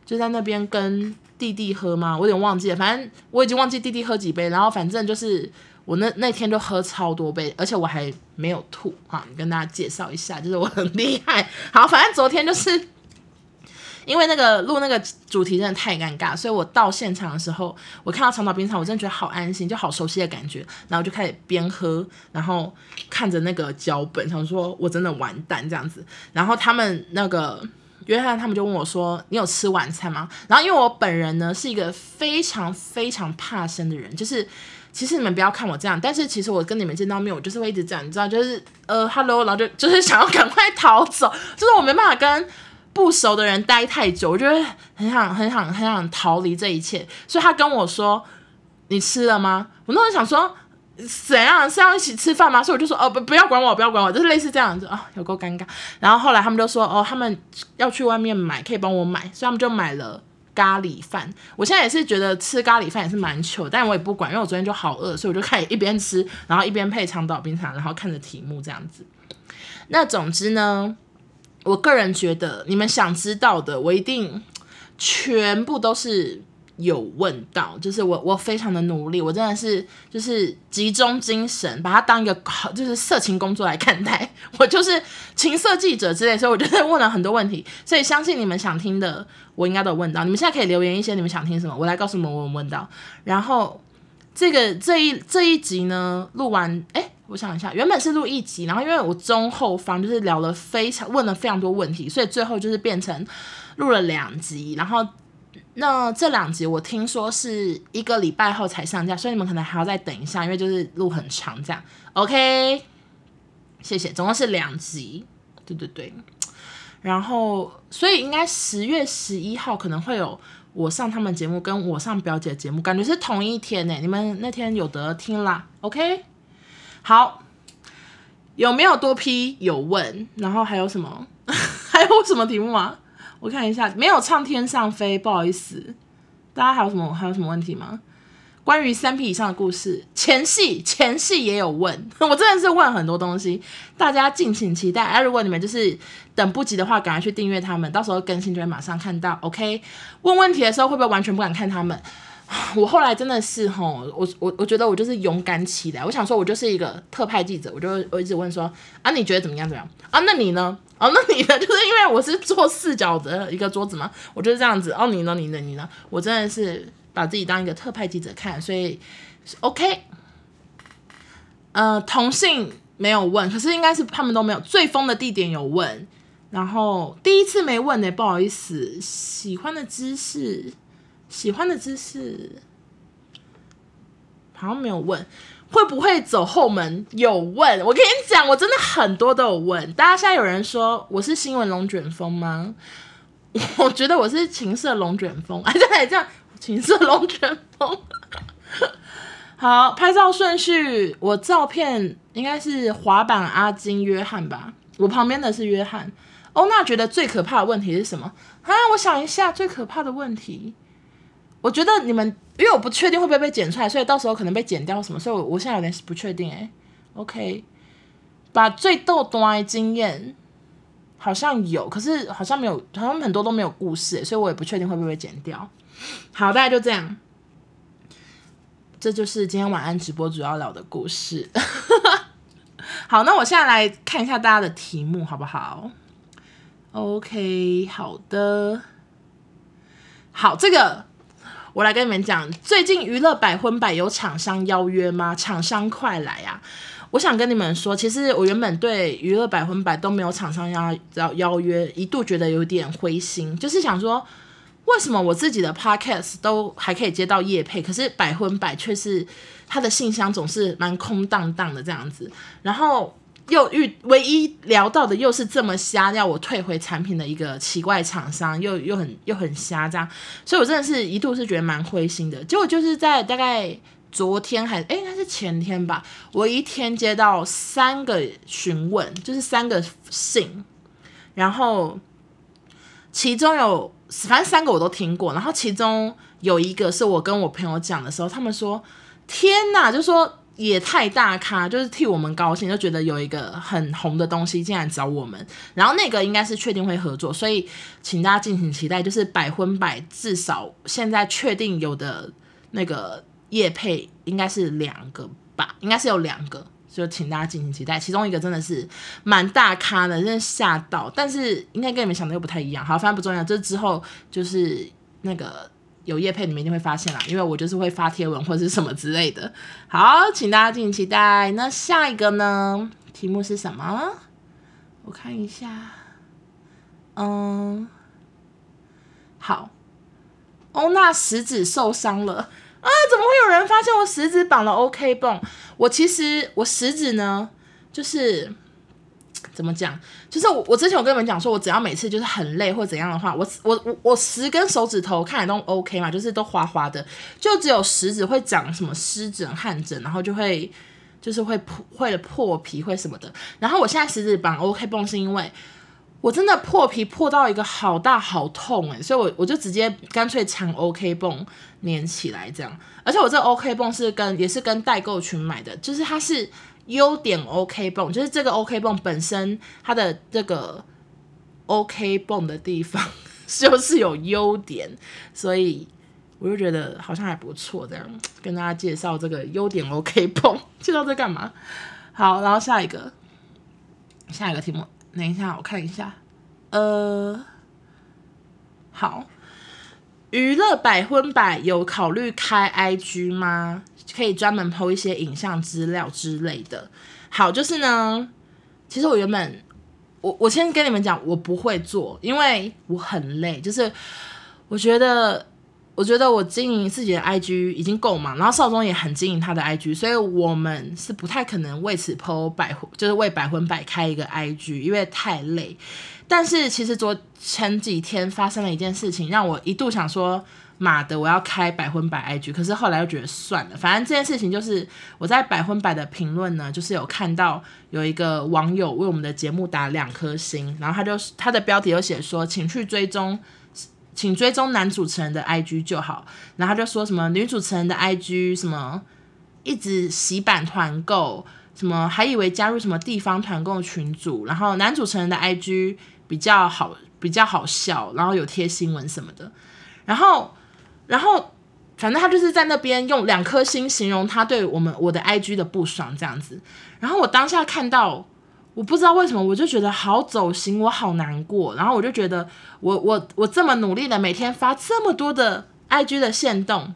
[0.05, 4.49] 就在那边跟弟弟喝嘛，我有点忘记了，反正我已经忘记弟弟喝几杯。
[4.49, 5.51] 然后反正就是。
[5.85, 11.49] 我那那天就喝超多杯，而且我还没有吐哈，跟大家介绍一下，就是我很厉害。
[11.73, 12.69] 好，反正昨天就是
[14.05, 20.65] 因为那个录那个主题真的太尴尬，所以我到现场的时候，我看到长岛冰茶，我真的觉得好安心，就好熟悉的感觉。
[20.87, 22.73] 然后就开始边喝，然后
[23.09, 26.03] 看着那个脚本，想说我真的完蛋这样子。
[26.33, 27.61] 然后他们那个
[28.05, 34.47] 约翰他们就问我说：“你有吃晚餐吗？”然后因为我本人呢是一个非常非常怕生的人，就是。
[34.91, 42.47] 其实你们不要看我这样，但是其实我跟你们见到面，我就是会一直这样，你知道，就是呃，hello，然后就就是想要赶快逃走， 就是我没办法跟
[42.93, 47.07] 不熟的人待太久，我就会很想很想很想逃离这一切。
[47.27, 48.23] 所以他跟我说
[48.89, 50.55] ：“你吃了吗？”我那时候想说
[51.27, 55.65] ：“怎样是要一起吃饭吗？”所以我就说：“哦，不，不要管我，不要管我。”就是类似这样子啊，有够尴尬。
[55.99, 57.39] 然后后来他们就说：“哦，他们
[57.77, 60.21] 要去外面买，可以帮我买。”所以他们就买了。
[60.55, 69.05] 咖喱饭，我现在也是觉得吃咖喱饭也是蛮糗，但我也不管，因为我昨天就好饿，所以我就开始一边吃，然后一边配长岛冰茶，然后看着题目这样子。
[69.87, 70.97] 那总之呢，
[71.63, 74.41] 我个人觉得你们想知道的，我一定
[74.97, 76.41] 全部都是。
[76.81, 82.33] 有问到，就是我我非常的努力，我真的是就是集中精神，把它当一个
[82.73, 85.03] 就是色情工作来看待，我就是
[85.35, 90.23] 情色记者之类，所以我就问了很多问题，所以相信你们想听的，我应该都有问到。
[90.23, 92.87] 你们现在可以留言一些你们想听什么，我来告诉你们我有问到。
[93.25, 93.81] 然后
[94.33, 103.25] 这个这一这一集呢，录完，哎，我想一下，原本是录一集，然后因为我中后方就是聊了非常问了非常多问题，所以最后就是变成
[103.77, 105.07] 录了两集，然后。
[105.75, 111.81] 那这两集我听说是一个礼拜后才上架，所以你们可能还要再等一下，因为就是录很长这样。
[112.13, 112.83] OK，
[113.81, 115.25] 谢谢，总共是两集，
[115.65, 116.13] 对对对。
[117.01, 120.37] 然后，所以应该十月十一号可能会有
[120.73, 123.95] 我上他们节目，跟我上表姐节目，感觉是同一天呢。
[124.01, 126.25] 你们那天有得听啦？OK，
[127.01, 127.43] 好，
[128.55, 129.57] 有没有多批？
[129.59, 131.27] 有问，然后还有什么？
[131.91, 132.97] 还有什么题目吗？
[133.39, 135.95] 我看一下，没有唱天上飞，不好意思。
[136.53, 137.99] 大家还有什么还有什么问题吗？
[138.65, 143.61] 关于三 P 以上的故事，前戏前戏也有问， 我真的是问很多东西，
[143.97, 145.03] 大家敬请期待。
[145.03, 145.97] 啊，如果你们就是
[146.35, 149.39] 等不及的话，赶快去订阅他们，到时候更新就会马上看到。
[149.41, 149.81] OK，
[150.21, 151.99] 问问题的时候会不会完全不敢看他们？
[152.75, 156.03] 我后来真的是吼，我我我觉得我就是勇敢起来。
[156.03, 158.71] 我想说，我就是一个特派记者，我就我一直问说
[159.03, 159.69] 啊，你觉得怎么样？
[159.69, 160.19] 怎么样啊？
[160.21, 160.75] 那你呢？
[160.97, 161.59] 哦， 那你呢？
[161.59, 164.91] 就是因为我是坐四角的一个桌子嘛，我就是这样子。
[164.93, 165.35] 哦，你呢？
[165.35, 165.59] 你呢？
[165.59, 165.87] 你呢？
[166.09, 168.99] 我真的是把自己当一个特派记者看，所以
[169.59, 170.05] OK。
[171.71, 174.59] 呃，同性没有问，可是应该是他们都没有。
[174.61, 176.07] 最疯的地点有问，
[176.49, 178.99] 然后第一次没问呢、不好意思。
[178.99, 180.73] 喜欢的姿势。
[181.29, 182.61] 喜欢的姿势
[184.53, 185.25] 好像没有问，
[185.71, 187.05] 会不会走后门？
[187.11, 189.93] 有问，我跟你讲，我真的很多都有问。
[189.93, 192.75] 大家现在有人说我是新闻龙卷风吗？
[193.77, 196.25] 我觉得我是情色龙卷风，哎，对，这样
[196.59, 197.97] 情色龙卷风。
[199.55, 206.11] 好，拍照顺序，我照片应该是滑板阿金约翰吧，我旁边的是约翰。
[206.53, 208.33] 欧娜觉得最可怕的问题是什么？
[208.63, 210.73] 啊，我想一下，最可怕的问题。
[211.61, 212.25] 我觉得你们，
[212.57, 216.69] 因为我不确定会不会被剪出来，所以到时候可能被剪掉什么，所以我我现在有点不确定哎。
[217.15, 217.65] OK，
[218.53, 220.35] 把最逗端的经验
[221.17, 225.69] 好像有，可是好像没有，好像很多都没有故事，所以我也不确定会不会被剪掉。
[226.31, 227.17] 好，大家就这样，
[229.01, 231.49] 这就是今天晚安直播主要聊的故事。
[233.09, 235.91] 好，那我现在来看一下大家的题目好不好
[236.93, 238.81] ？OK，好的，
[240.31, 241.08] 好，这个。
[241.79, 245.33] 我来跟你们讲，最近娱乐百分百有厂商邀约吗？
[245.33, 246.61] 厂商快来啊！
[247.11, 254.21] 我想跟你们说，其实我原本对娱乐百分百都没有厂商邀邀邀约，一度觉得有点灰心，就是想说，
[254.83, 259.25] 为什么我自己的 podcast 都还可以接到业配，可是百分百却是
[259.65, 262.29] 他的信箱总是蛮空荡荡的这样子，
[262.61, 263.17] 然后
[263.49, 270.07] 又遇唯一聊到的又是这么瞎，要我退回产品的一个奇怪厂商，又又很又很瞎这样，
[270.45, 273.77] 所以我真的是一度是觉得蛮灰心的，结果就是在大概。
[274.11, 276.03] 昨天还哎，应该是前天吧。
[276.31, 280.65] 我一天接到三个询问，就是三个信，
[281.35, 281.99] 然后
[283.11, 288.83] 其中有反正三个我都听过，然后其中有一个是我跟我朋友讲的时候，他们说
[289.27, 295.43] ：“天哪！”就说也太大咖，就是替我们高兴，就觉得有一个很红的东西竟然找我们。
[295.73, 297.67] 然后那个应该是确定会合作，所以
[298.01, 302.31] 请大家敬请期待，就是百分百至少现在确定有的
[302.71, 303.23] 那个。
[303.51, 307.99] 业配应该是两个吧，应该是有两个，就请大家敬请期待。
[307.99, 308.87] 其中一个真的是
[309.23, 311.11] 蛮大咖的，真的吓到。
[311.15, 312.85] 但是应该跟你们想的又不太一样。
[312.85, 313.43] 好，反正不重要。
[313.43, 314.87] 这之后就是
[315.23, 315.67] 那个
[316.09, 319.53] 有叶配，你们一定会发现啦，因为我就是会发贴文或者是什么之类的。
[319.87, 321.51] 好，请大家敬请期待。
[321.51, 322.89] 那下一个呢？
[323.13, 324.13] 题目是什么？
[325.03, 325.69] 我看一下。
[327.15, 327.87] 嗯，
[329.37, 329.69] 好。
[330.71, 332.49] 欧娜食指受伤了。
[332.81, 332.87] 啊！
[333.09, 335.41] 怎么会有人发现我食指绑了 OK 绷？
[335.75, 337.49] 我其实我食指呢，
[337.91, 338.53] 就是
[339.53, 339.97] 怎么讲？
[340.29, 347.05] 就是我我之前我跟你们讲说，我只要每次就是很累或怎样的话，我我我我十根手指头看起来都 OK 嘛，就是都滑滑的，
[347.39, 350.71] 就只有食指会长什么湿疹汗疹，然后就会
[351.21, 353.31] 就是会破会破皮会什么的。
[353.59, 355.51] 然后我现在食指绑 OK 绷是因为。
[356.21, 361.45] 我真的破皮破到一个好大好痛诶，所以我我就直接干脆缠 OK 绷
[361.81, 366.49] 粘起来这样，而且我这 OK 绷是跟也是跟代购群买的，就是它是
[366.89, 370.83] 优点 OK 绷，就是这个 OK 绷本身它的这个
[371.65, 373.03] OK 绷的地方
[373.47, 374.89] 就是有优点，
[375.33, 375.87] 所以
[376.39, 378.05] 我就觉得好像还不错这样，
[378.41, 381.53] 跟大家介绍这个优点 OK 绷， 介绍这干嘛？
[382.13, 383.11] 好，然后下一个
[384.29, 384.85] 下一个题目。
[385.15, 386.13] 等一下，我看一下。
[386.69, 387.43] 呃，
[388.91, 389.25] 好，
[390.29, 393.83] 娱乐百分百有考虑开 IG 吗？
[394.15, 396.89] 可以专门 po 一些影像资料之类的。
[397.29, 398.27] 好，就是呢，
[398.87, 399.63] 其实我原本，
[400.21, 403.59] 我我先跟你们讲，我不会做，因为我很累。
[403.59, 403.91] 就是
[404.67, 405.45] 我觉得。
[405.95, 415.77] 我觉得我经营自己的 IG 已经够忙，然后少宗也很经营他的 IG，所以我们是不太可能为此 po 百就是为百分百开一个 IG，因为太累。
[416.25, 420.41] 但是其实昨前几天发生了一件事情，让我一度想说
[420.79, 424.87] 妈的，我要开百分百 IG，可是后来又觉得算了，反正这件事情就是
[425.19, 433.37] 我在百分百的评论呢，就是有看到有一个网友为我们的节目打两颗星，然后他就他的标题有写说，请去追踪。
[434.15, 436.25] 请追踪男主持人的 IG 就好，
[436.57, 439.01] 然后他就说什么女主持人的 IG 什么
[439.63, 445.95] 一直洗版团购，什么还以为加入什么地方团购群组，然后男主持人的 IG
[446.27, 449.49] 比较好比较好笑，然后有贴新闻什么的，
[450.03, 450.53] 然后
[451.09, 451.51] 然后
[451.97, 456.61] 反正他就是在那边用两颗星形容他对我们我的 IG 的不爽这样子，
[457.01, 458.25] 然后我当下看到。
[458.75, 461.75] 我不知道为什么，我就觉得好走心，我好难过。
[461.75, 462.47] 然后我就觉得
[462.79, 466.93] 我，我我我这么努力的每天发这么多的 IG 的限动，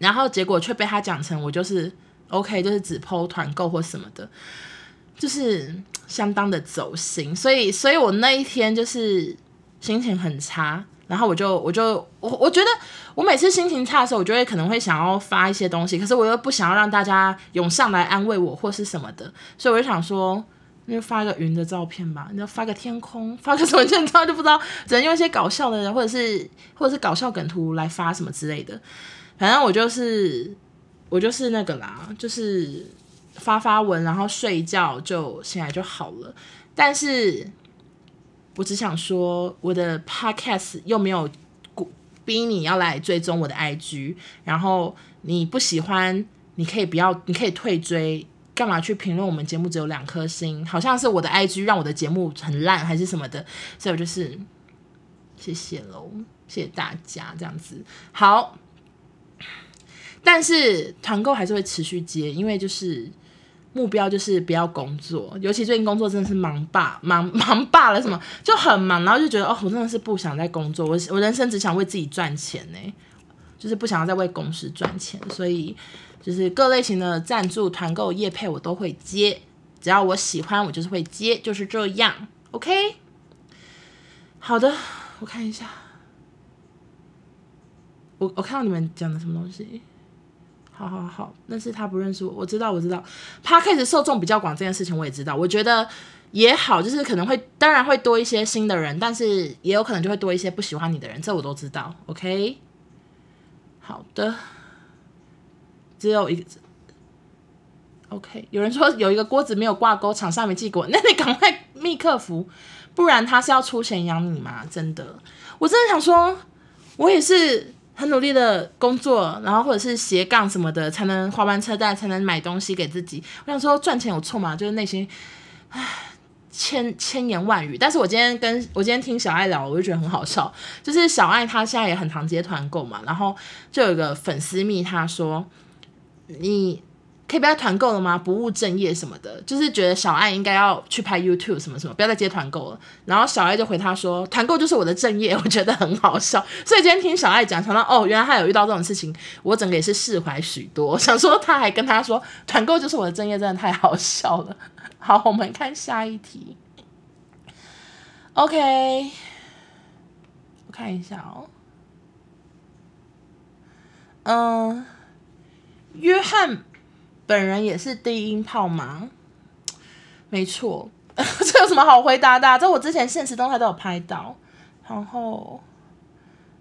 [0.00, 1.90] 然后结果却被他讲成我就是
[2.28, 4.28] OK，就是只 po 团购或什么的，
[5.16, 5.74] 就是
[6.06, 7.34] 相当的走心。
[7.34, 9.34] 所以，所以我那一天就是
[9.80, 10.84] 心情很差。
[11.12, 12.66] 然后我就我就我我觉得
[13.14, 20.42] 我每次心情差的时候，我就会可能会想要发一些东西，可是我又不想要让大家涌上来安慰我或是什么的，所以我就想说。
[20.86, 28.76] 那就发个云的照片吧，你要发个天空，发个什么现照就不知道，只能用一些搞笑的人，或者是或者是搞笑梗图来发什么之类的。
[29.38, 30.52] 反正我就是
[31.08, 32.84] 我就是那个啦，就是
[33.34, 36.34] 发发文，然后睡觉就醒来就好了。
[36.74, 37.48] 但是
[38.56, 41.28] 我只想说，我的 podcast 又没有
[42.24, 48.26] 逼你要来追踪我的 IG，然后你不喜欢，你可以不要，你可以退追。
[48.54, 50.64] 干嘛去评论我们节目只有两颗星？
[50.66, 53.44] 好像是我的 IG 让我的节目很烂，还是什么的？
[53.78, 54.38] 所以我就是
[55.38, 56.10] 谢谢喽，
[56.46, 57.82] 谢谢大家这样子。
[58.12, 58.58] 好，
[60.22, 63.10] 但是团购还是会持续接，因为就是
[63.72, 72.78] 目标就是不要工作，尤其最近工作真的是忙爆，忙 忙爆了，什么就很忙，然后就觉得哦，我真的是不想再工作，我我人生只想为自己赚钱呢。
[73.58, 75.76] 就是不想要再为公司赚钱，所以
[76.20, 79.40] 就是各类型的赞助、团购、业配我都会接，
[79.80, 82.12] 只要我喜欢，我就是会接，就是这样。
[82.50, 82.96] OK，
[84.40, 84.74] 好的，
[85.20, 85.70] 我看一下，
[88.18, 89.80] 我我看到你们讲的什么东西。
[90.88, 93.02] 好好好，那是他不认识我，我知道我知道。
[93.44, 95.86] Podcast 受众比较广这件事情我也知道，我觉得
[96.32, 101.94] 也好，就是可能会当然会多一些新的人，但是也有可能就会多一些不喜欢你的人，这我都知道。
[102.06, 102.58] OK，
[103.80, 104.34] 好的，
[105.98, 106.44] 只有一个。
[108.08, 112.48] OK，有人说有一个锅子没有挂钩，厂商没寄过，那你赶快密客服，
[112.94, 114.66] 不然他是要出钱养你吗？
[114.68, 115.18] 真的，
[115.58, 116.36] 我真的想说，
[116.96, 117.72] 我也是。
[118.02, 123.22] 很努力的工作，然后或者是斜杠什么的，才能花完车贷，才能买东西给自己。
[123.46, 124.56] 我想说赚钱有错吗？
[124.56, 125.06] 就是内心
[126.50, 127.78] 千千言万语。
[127.78, 130.52] 但是我今天跟我今天听小爱聊，我就觉得很好笑。
[130.82, 133.36] 就是小爱她现在也很常接团购嘛，然后
[133.70, 135.46] 就有一个粉丝密她说
[136.26, 136.82] 你。
[137.32, 138.18] 可以不要团购了吗？
[138.18, 142.78] 不务正业什么的，就是觉得小爱应该要去拍 YouTube 什么什么，不要再接团购了。
[143.06, 145.32] 然后小爱就回他说：“团购就是我的正业。
[145.42, 146.44] ”我觉得很好笑。
[146.66, 150.98] 所以今天听小爱讲，想到哦，原来他有遇到这种事情，我整个也是释怀许多。
[151.00, 154.54] 想说他还跟他说团购就是我的正业，真的太好笑了。
[155.00, 156.58] 好，我们看下一题。
[158.34, 159.10] OK，
[160.66, 161.48] 我看一下哦。
[164.24, 164.84] 嗯，
[165.94, 166.64] 约翰。
[167.32, 169.08] 本人也是低音炮吗？
[170.28, 172.58] 没错， 这有什么好回答的啊？
[172.58, 174.36] 这我之前现实动态都有拍到。
[174.86, 175.58] 然后，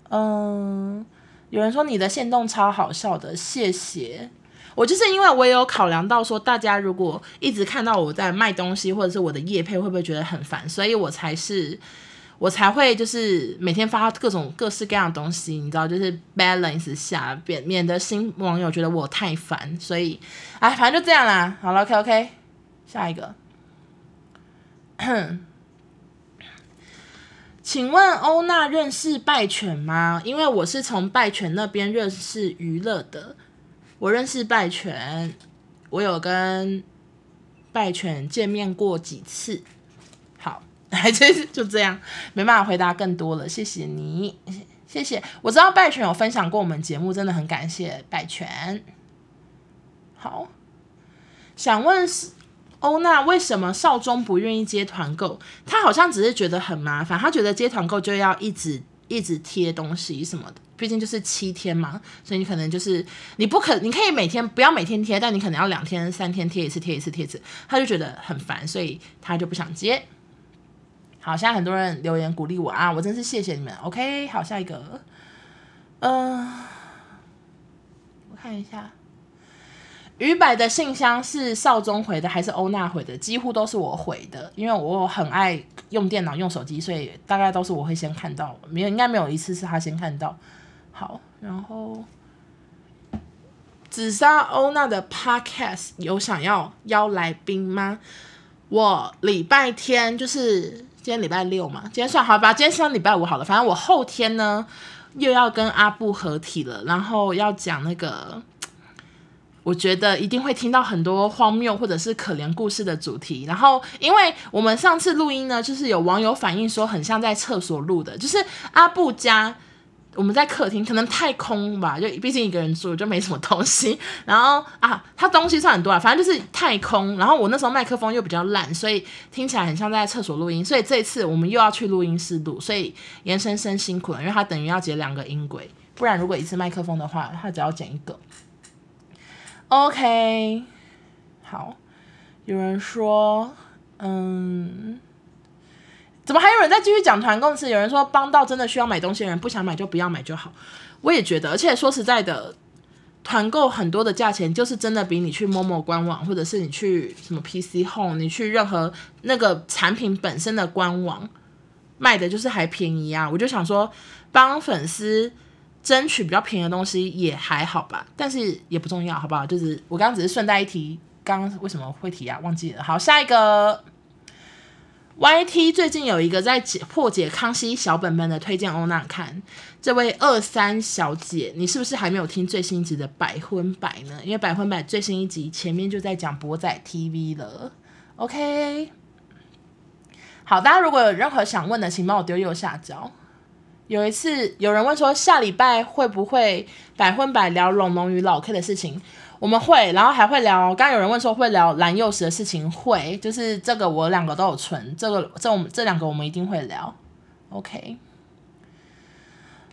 [0.09, 1.05] 嗯，
[1.49, 4.29] 有人说你的限动超好笑的，谢谢。
[4.75, 10.69] 我就是因为我也有考量到说，大家如果一直看到我在卖东西，或者是我的业配，会不会觉得很烦？
[10.69, 11.77] 所以我才是。
[12.41, 20.19] 我才会就是每天发各种各式各样的东西，你知道，就是 balance 下，免免得新网友觉得我太烦，所以，
[20.59, 21.55] 哎，反正就这样啦。
[21.61, 22.29] 好了，OK OK，
[22.87, 23.35] 下一个，
[27.61, 30.19] 请问欧娜认识败犬吗？
[30.25, 33.35] 因为我是从败犬那边认识娱乐的，
[33.99, 35.35] 我认识败犬，
[35.91, 36.83] 我有跟
[37.71, 39.61] 败犬见面过几次。
[40.91, 41.99] 还真是就这样，
[42.33, 43.47] 没办法回答更多了。
[43.47, 44.37] 谢谢你，
[44.85, 45.23] 谢谢。
[45.41, 48.83] 我知道拜权有分享过我们节目，真的很感谢拜权。
[50.15, 50.47] 好，
[51.55, 52.31] 想问是
[52.79, 55.39] 欧娜为什么少中不愿意接团购？
[55.65, 63.05] 他好像只是觉得很麻烦，他觉得接团购就要一直一直贴东西什么的，毕竟就是七天嘛，所以你可能就是
[63.37, 70.03] 你不可，你可以每天不要每天贴，但你可能要两天三天贴一次贴一次贴一次，他就觉得很烦，所以他就不想接。
[71.23, 73.71] 好，现在很多人留言鼓励我啊，我真是谢谢你们。
[73.83, 74.99] OK，好，下一个，
[75.99, 76.47] 嗯、
[78.31, 78.89] 我看一下，
[80.17, 83.15] 于柏的信箱是少中回的还是欧娜回的？
[83.15, 90.35] 几乎都是我回的，因为我很爱用电脑、用手机，所以大概都是我会先看到，没有，应该没有一次是他先看到。
[90.91, 92.03] 好，然后
[93.91, 97.99] 紫砂欧娜的 Podcast 有想要邀来宾吗？
[98.69, 100.87] 我礼拜天就是。
[101.03, 103.43] 今天礼拜六嘛，今天算好吧，今天算礼拜五好了。
[103.43, 104.63] 反正我后天呢
[105.15, 108.39] 又要跟阿布合体了，然后要讲那个，
[109.63, 113.45] 我觉得一定会听到很多荒谬或者是可怜故事的主题。
[113.47, 118.37] 然后，因为我们上次录音呢，就是有网友反映说很像在厕所录的，就是
[118.73, 119.55] 阿布家。
[120.15, 123.97] 我们在客厅，可能太空吧，就毕竟一个人住，就没什么东西。
[124.25, 127.17] 然后啊，他东西算很多啊，反正就是太空。
[127.17, 130.63] 然后我那时候麦克风又比较烂，所以听起来很像在厕所录音。
[130.65, 132.93] 所以这次我们又要去录音室录，所以
[133.23, 135.69] 严生生辛苦了，因为他等于要接两个音轨。
[135.95, 138.19] 不然如果一次麦克风的话，他只要剪一个。
[139.69, 140.63] OK，
[141.43, 141.77] 好，
[142.43, 143.53] 有人说，
[143.99, 144.99] 嗯。
[146.23, 147.55] 怎么还有人在继续讲团购？
[147.55, 150.53] 是有人说帮到真的需要买东西的人，不想买就不要买就好。
[151.01, 152.53] 我也觉得，而且说实在的，
[153.23, 161.27] 团购很多的价钱就是真的比你去某某官网，或者是你去什么 PC Home，你去任何那个产品本身的官网
[161.97, 163.27] 卖的，就是还便宜啊。
[163.27, 163.91] 我就想说，
[164.31, 165.33] 帮粉丝
[165.81, 169.43] 争取比较便宜的东西也还好吧，但是也不重要，好不好？
[169.45, 172.39] 就是我刚刚只是顺带一提，刚刚为什么会提啊？
[172.43, 172.83] 忘记了。
[172.83, 173.83] 好，下一个。
[175.19, 179.41] YT 最近有一个在解破解康熙小本本的推荐欧娜看，
[179.81, 184.19] 这位二三小姐，你是不是还没有听最新一集的百分百呢？
[184.23, 187.71] 因为百分百最新一集前面就在讲博仔 TV 了。
[188.15, 188.91] OK，
[190.43, 193.11] 好，大家如果有任何想问的，请帮我丢右下角。
[193.87, 199.01] 有一次有人问说下礼拜会不会百分百聊龙龙与老 K 的事情？
[199.41, 200.67] 我们会，然后还会聊。
[200.75, 206.95] 刚刚有人问说会聊蓝幼时的事情，会，就是这个我两个都有存，这个这我们这两个我们一定会聊。
[207.49, 207.97] OK。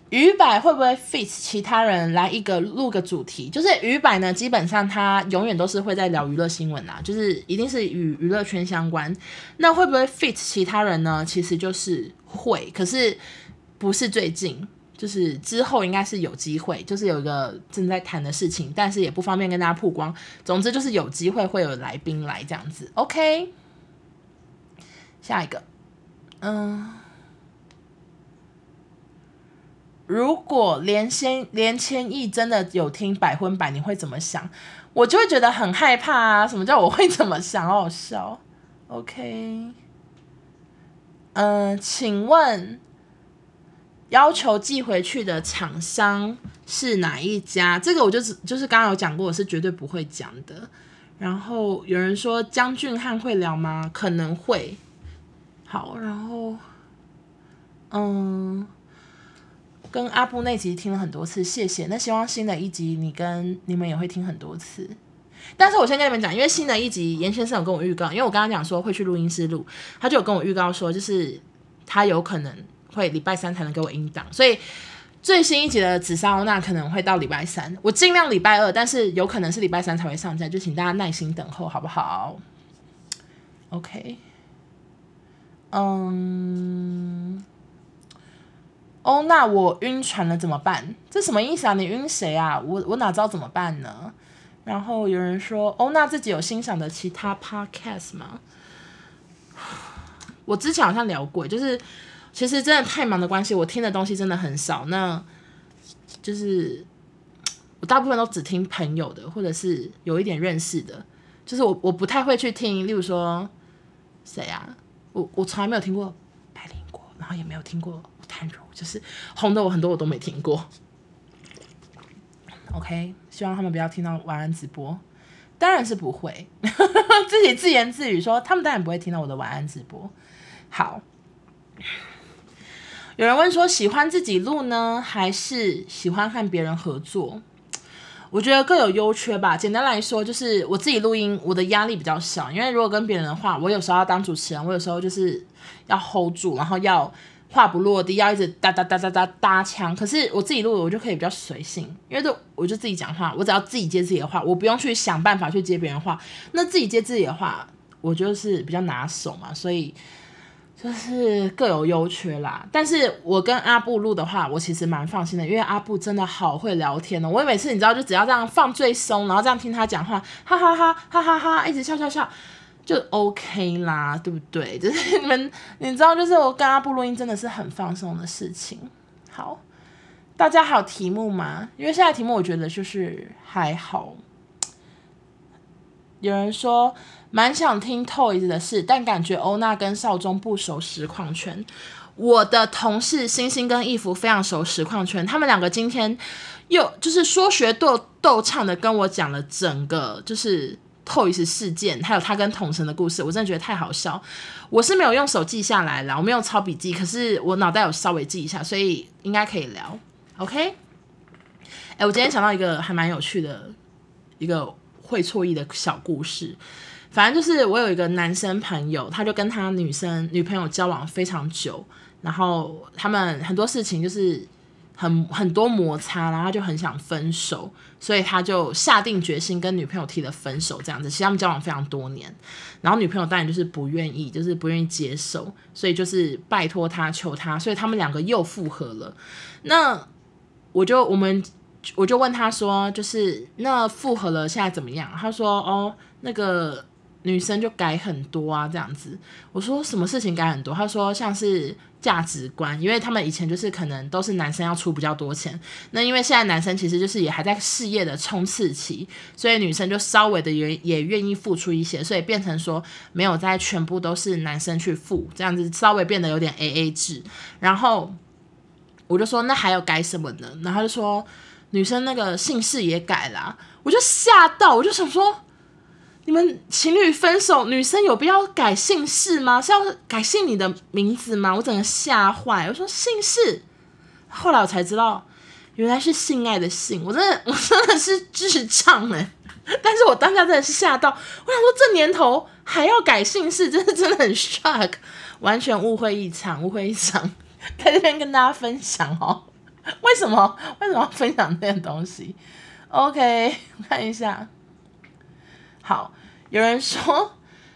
[0.08, 3.50] 鱼摆会不会 fit 其他人来一个录个主题？
[3.50, 9.14] 就是鱼摆呢，基本上他永远都是会在聊娱乐新闻啦，就是一定是与娱乐圈相关。
[9.58, 11.22] 那会不会 fit 其他人呢？
[11.26, 13.18] 其实就是会，可是
[13.76, 14.66] 不是最近，
[14.99, 20.14] 就是之后应该是有机会，就是有一个正在谈的事情，但是也不方便跟大家曝光。
[20.44, 22.90] 总之就是有机会会有来宾来这样子。
[22.94, 23.55] OK，
[25.22, 25.62] 下一个，
[26.40, 26.92] 嗯。
[30.07, 34.49] 如果连千连千亿真的有听百分百，你会怎么想？
[34.94, 36.46] 我就会觉得很害怕啊！
[36.49, 37.66] 什么叫我会怎么想？
[37.68, 38.40] 好好笑。
[38.88, 39.70] OK，
[41.34, 42.80] 嗯、请问
[44.11, 46.36] 要求寄回去的厂商
[46.66, 47.78] 是哪一家？
[47.78, 50.68] 这个我就是就是刚刚有讲过，我是绝对不会讲的。
[51.18, 53.90] 然后有人说江俊汉会聊吗？
[53.92, 54.76] 可能会。
[55.66, 56.56] 好，然后
[57.90, 58.66] 嗯。
[59.90, 61.86] 跟阿布那集听了很多次，谢谢。
[61.86, 64.86] 那希望新的一集你跟你们也会听很多次。
[65.56, 69.66] 但是我先跟你们讲，因为新的一集严先生有跟我预告，因为我刚刚讲说会去录音室录，
[69.98, 71.40] 他就有跟我预告说，就是
[71.86, 72.54] 他有可能
[72.93, 74.59] 会礼拜三才能给我音档，所以
[75.22, 82.39] 最新一集的紫砂欧娜可能会到礼拜三，我尽量礼拜二，但是有可能是礼拜三才会上架，就请大家耐心等候，好不好
[83.70, 84.16] ？OK，
[85.70, 87.45] 嗯。
[89.05, 90.95] 哦，那我晕船了怎么办？
[91.09, 91.72] 这什么意思啊？
[91.72, 92.61] 你晕谁啊？
[92.61, 94.12] 我我哪知道怎么办呢？
[94.64, 98.39] 然后有人说，哦，那自己有欣赏的其他 podcast 吗？
[100.45, 101.80] 我之前好像聊过，就是
[102.39, 104.86] 其实真的太忙的关系，我听的东西真的很少。
[104.86, 105.20] 那
[106.22, 106.86] 就是
[107.80, 111.05] 我大部分都只听朋友的，或者是有一点认识的。
[111.45, 113.51] 就是我我不太会去听，例如说
[114.24, 114.76] 谁啊？
[115.12, 116.14] 我我从来没有听过
[116.55, 118.01] 白灵果，然后也没有听过。
[118.72, 119.03] 就是
[119.34, 120.64] 红的，我很多我都没听过。
[122.72, 124.97] OK，希望他们不要听到晚安直播，
[125.59, 126.49] 当然是不会。
[127.28, 130.09] 自己自言自语说，他们当然不会听到我的晚安直播。
[130.70, 131.03] 好，
[133.18, 137.42] 有人问说，喜欢自己录呢，还是喜欢和别人合作？
[138.30, 139.56] 我觉得各有优缺吧。
[139.56, 145.44] 简单来说，就是我自己录音，我的压力比较小，因为如果跟别人的话，我有时候要当主持人，我有时候就是
[145.88, 147.12] 要 hold 住，然后要。
[147.50, 149.96] 话不落地，要一直哒哒哒哒哒搭腔。
[149.96, 156.20] 可是我自己录，我就可以比较随性，因为就我就自己讲话，我只要自己接自己的话，我不用去想办法去接别人话。
[156.52, 157.66] 那自己接自己的话，
[158.02, 159.94] 我就是比较拿手嘛，所以
[160.81, 162.64] 就是各有优缺啦。
[162.70, 167.29] 但是我跟阿布录的话，我其实蛮放心的，因为阿布真的好会聊天哦。
[167.29, 172.29] 我每次你知道，就只要这样放最松，然后这样听他讲话，哈哈哈哈哈哈，一直笑笑笑。
[172.85, 174.79] 就 OK 啦，对不对？
[174.81, 178.79] 就是你们，你知道，就是我跟阿布录音真的是很放松的事情。
[179.31, 179.61] 好，
[180.39, 181.68] 大家还有题目吗？
[181.76, 184.14] 因为现在题目我觉得就是还好。
[186.20, 186.95] 有人说
[187.31, 191.64] 蛮想听 Toys 的事，但感觉欧娜跟少中不熟实况圈。
[192.16, 196.16] 我的同事星星跟义福非常熟实况圈，他们两个今天
[196.68, 200.79] 又就是说学逗逗唱的跟我讲了整个就是。
[201.09, 204.22] Toys 事件，还有他跟统神的故事，我真的觉得太好笑。
[204.68, 209.99] 我是没有用手记下来了，我没有抄笔记，可是我脑袋有稍微记一下，所以应该可以聊。
[210.37, 210.74] OK？
[211.97, 213.70] 哎、我今天想到一个还蛮有趣的
[214.37, 214.70] 一个
[215.01, 216.55] 会错意的小故事。
[217.11, 221.84] 反正就是我有一个男生朋友，他就跟他女生女朋友交往非常久，
[222.22, 224.46] 然后他们很多事情就是。
[225.00, 231.09] 很很多摩擦，然后他就很想分手，所以他就下定决心跟女朋友提了分手，这样子。
[231.09, 232.34] 其实他们交往非常多年，
[232.80, 239.14] 然后女朋友当然就是不愿意，就是不愿意接受，所以就是拜托他求他，所以他们两个又复合了。
[239.62, 240.04] 那
[240.72, 241.40] 我就我们
[241.94, 245.09] 我就问他说，就是那复合了现在怎么样？
[245.16, 246.84] 他说哦，那个。
[247.22, 249.18] 女生就改很多啊，这样子。
[249.52, 250.72] 我说什么事情改很多？
[250.74, 255.58] 他说像是价值观，因为他们以前就是可能都是男生要出比较多钱，
[255.90, 259.06] 那因为现在男生其实就是也还在事业的冲刺期，
[259.36, 267.22] 所以女生就稍微的也也愿意付出一些，所以变成说没有在全部都是男生去付，这样子稍微变得有点 AA 制。
[267.58, 268.14] 然后
[269.08, 270.48] 我就说那还有改什么呢？
[270.62, 271.26] 然后他就说
[271.70, 275.44] 女生那个姓氏也改了啊，我就吓到，我就想说。
[276.29, 279.62] 你们情侣分手，女生有必要改姓氏吗？
[279.62, 281.55] 是要改姓你的名字吗？
[281.55, 282.66] 我整个吓坏。
[282.68, 283.62] 我说姓氏，
[284.29, 285.26] 后来我才知道，
[285.76, 289.31] 原来是性爱的性，我真的 我真的是智障哎！
[289.83, 294.93] 但是我当下真的是吓到，我想说这年头还要改姓氏，真的真的很 shock，
[295.41, 297.31] 完全误会一场，误会一场，
[297.83, 299.45] 在这边跟大家分享哦。
[300.03, 302.37] 为什么为什么要分享这些东西
[302.91, 304.47] ？OK，我看一下。
[305.89, 306.12] 好，
[306.51, 307.32] 有人说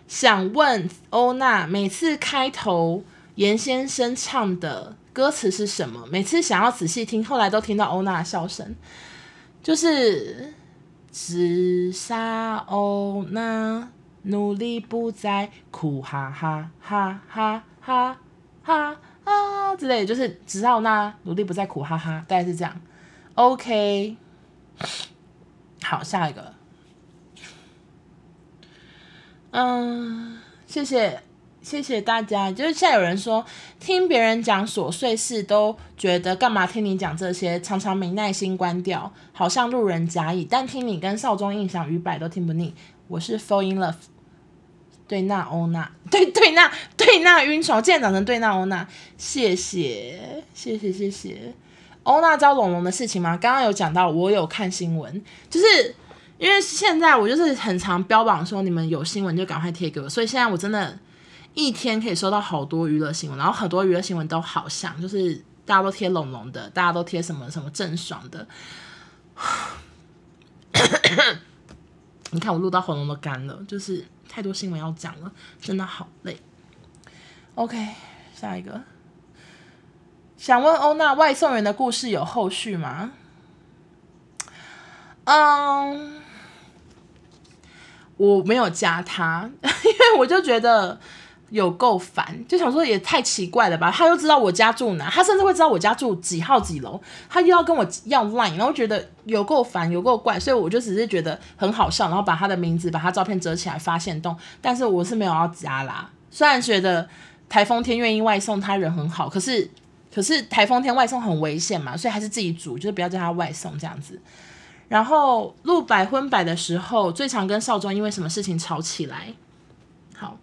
[0.07, 3.03] 想问欧娜，每次开头
[3.37, 6.07] 严先生唱的歌词是什么？
[6.11, 8.77] 每次想要仔细听，后来都听到欧娜笑声，
[9.63, 10.53] 就是
[11.11, 13.89] 自杀欧娜
[14.25, 18.19] 努力不再哭，哈哈哈哈哈
[18.63, 22.79] 哈啊之类，就是只杀欧娜努力不再哭，哈哈，大概是这样。
[23.37, 24.19] OK，
[25.83, 26.52] 好，下一个。
[29.53, 31.21] 嗯，谢谢
[31.61, 32.51] 谢谢大家。
[32.51, 33.45] 就是现在有人说，
[33.79, 40.47] 听别人讲琐碎事都觉得干嘛听你讲这些，常常没耐心关掉，好像路人甲乙。
[40.51, 42.75] 但听你跟少中印象与百都听不腻。
[43.09, 43.95] 我是 fall in love，
[45.07, 48.89] 对那欧娜， 对对那对那晕船，竟然长成对那欧娜。
[49.19, 51.53] 谢谢谢谢谢谢。
[52.05, 53.37] 欧娜招龙龙的事情吗？
[53.37, 55.95] 刚刚有讲到，我有看新闻，就是。
[56.43, 60.99] 因为现在我就是很常标榜说，你们有新闻就赶快贴给我，所以现在我真的，
[61.55, 68.45] 一天可以收到好多娱乐新闻，然后很多娱乐新闻都好像就是大家都贴龙龙的，大家都贴什么什么郑爽的。
[72.33, 75.31] 你看我录到喉咙都干了，就是太多新闻要讲了，
[75.61, 76.37] 真的好累。
[77.55, 77.87] OK，
[78.35, 78.81] 下一个，
[80.37, 83.13] 想问欧娜，外送员的故事有后续吗？
[85.23, 86.21] 嗯。
[88.17, 90.99] 我没有加他， 因为我就觉得
[91.51, 93.91] 有够烦，就想说也太奇怪了吧。
[93.91, 106.09] 他又知道我家住哪，他甚至会知道我家住几号几楼，他又要跟我要 line，然后觉得有够烦，有够怪，所以我就只是觉得很好笑，然后把他的名字、把他照片折起来发现动，但是我是没有要加啦。
[106.31, 107.07] 虽然觉得
[107.49, 109.69] 台风天愿意外送，他人很好，可是
[110.15, 114.19] 可是台风天外送很危险嘛，所以还是自己煮，就是不要叫他外送这样子。
[114.93, 119.33] 然后录百分百的时候，最常跟少庄因为什么事情吵起来？
[120.15, 120.37] 好，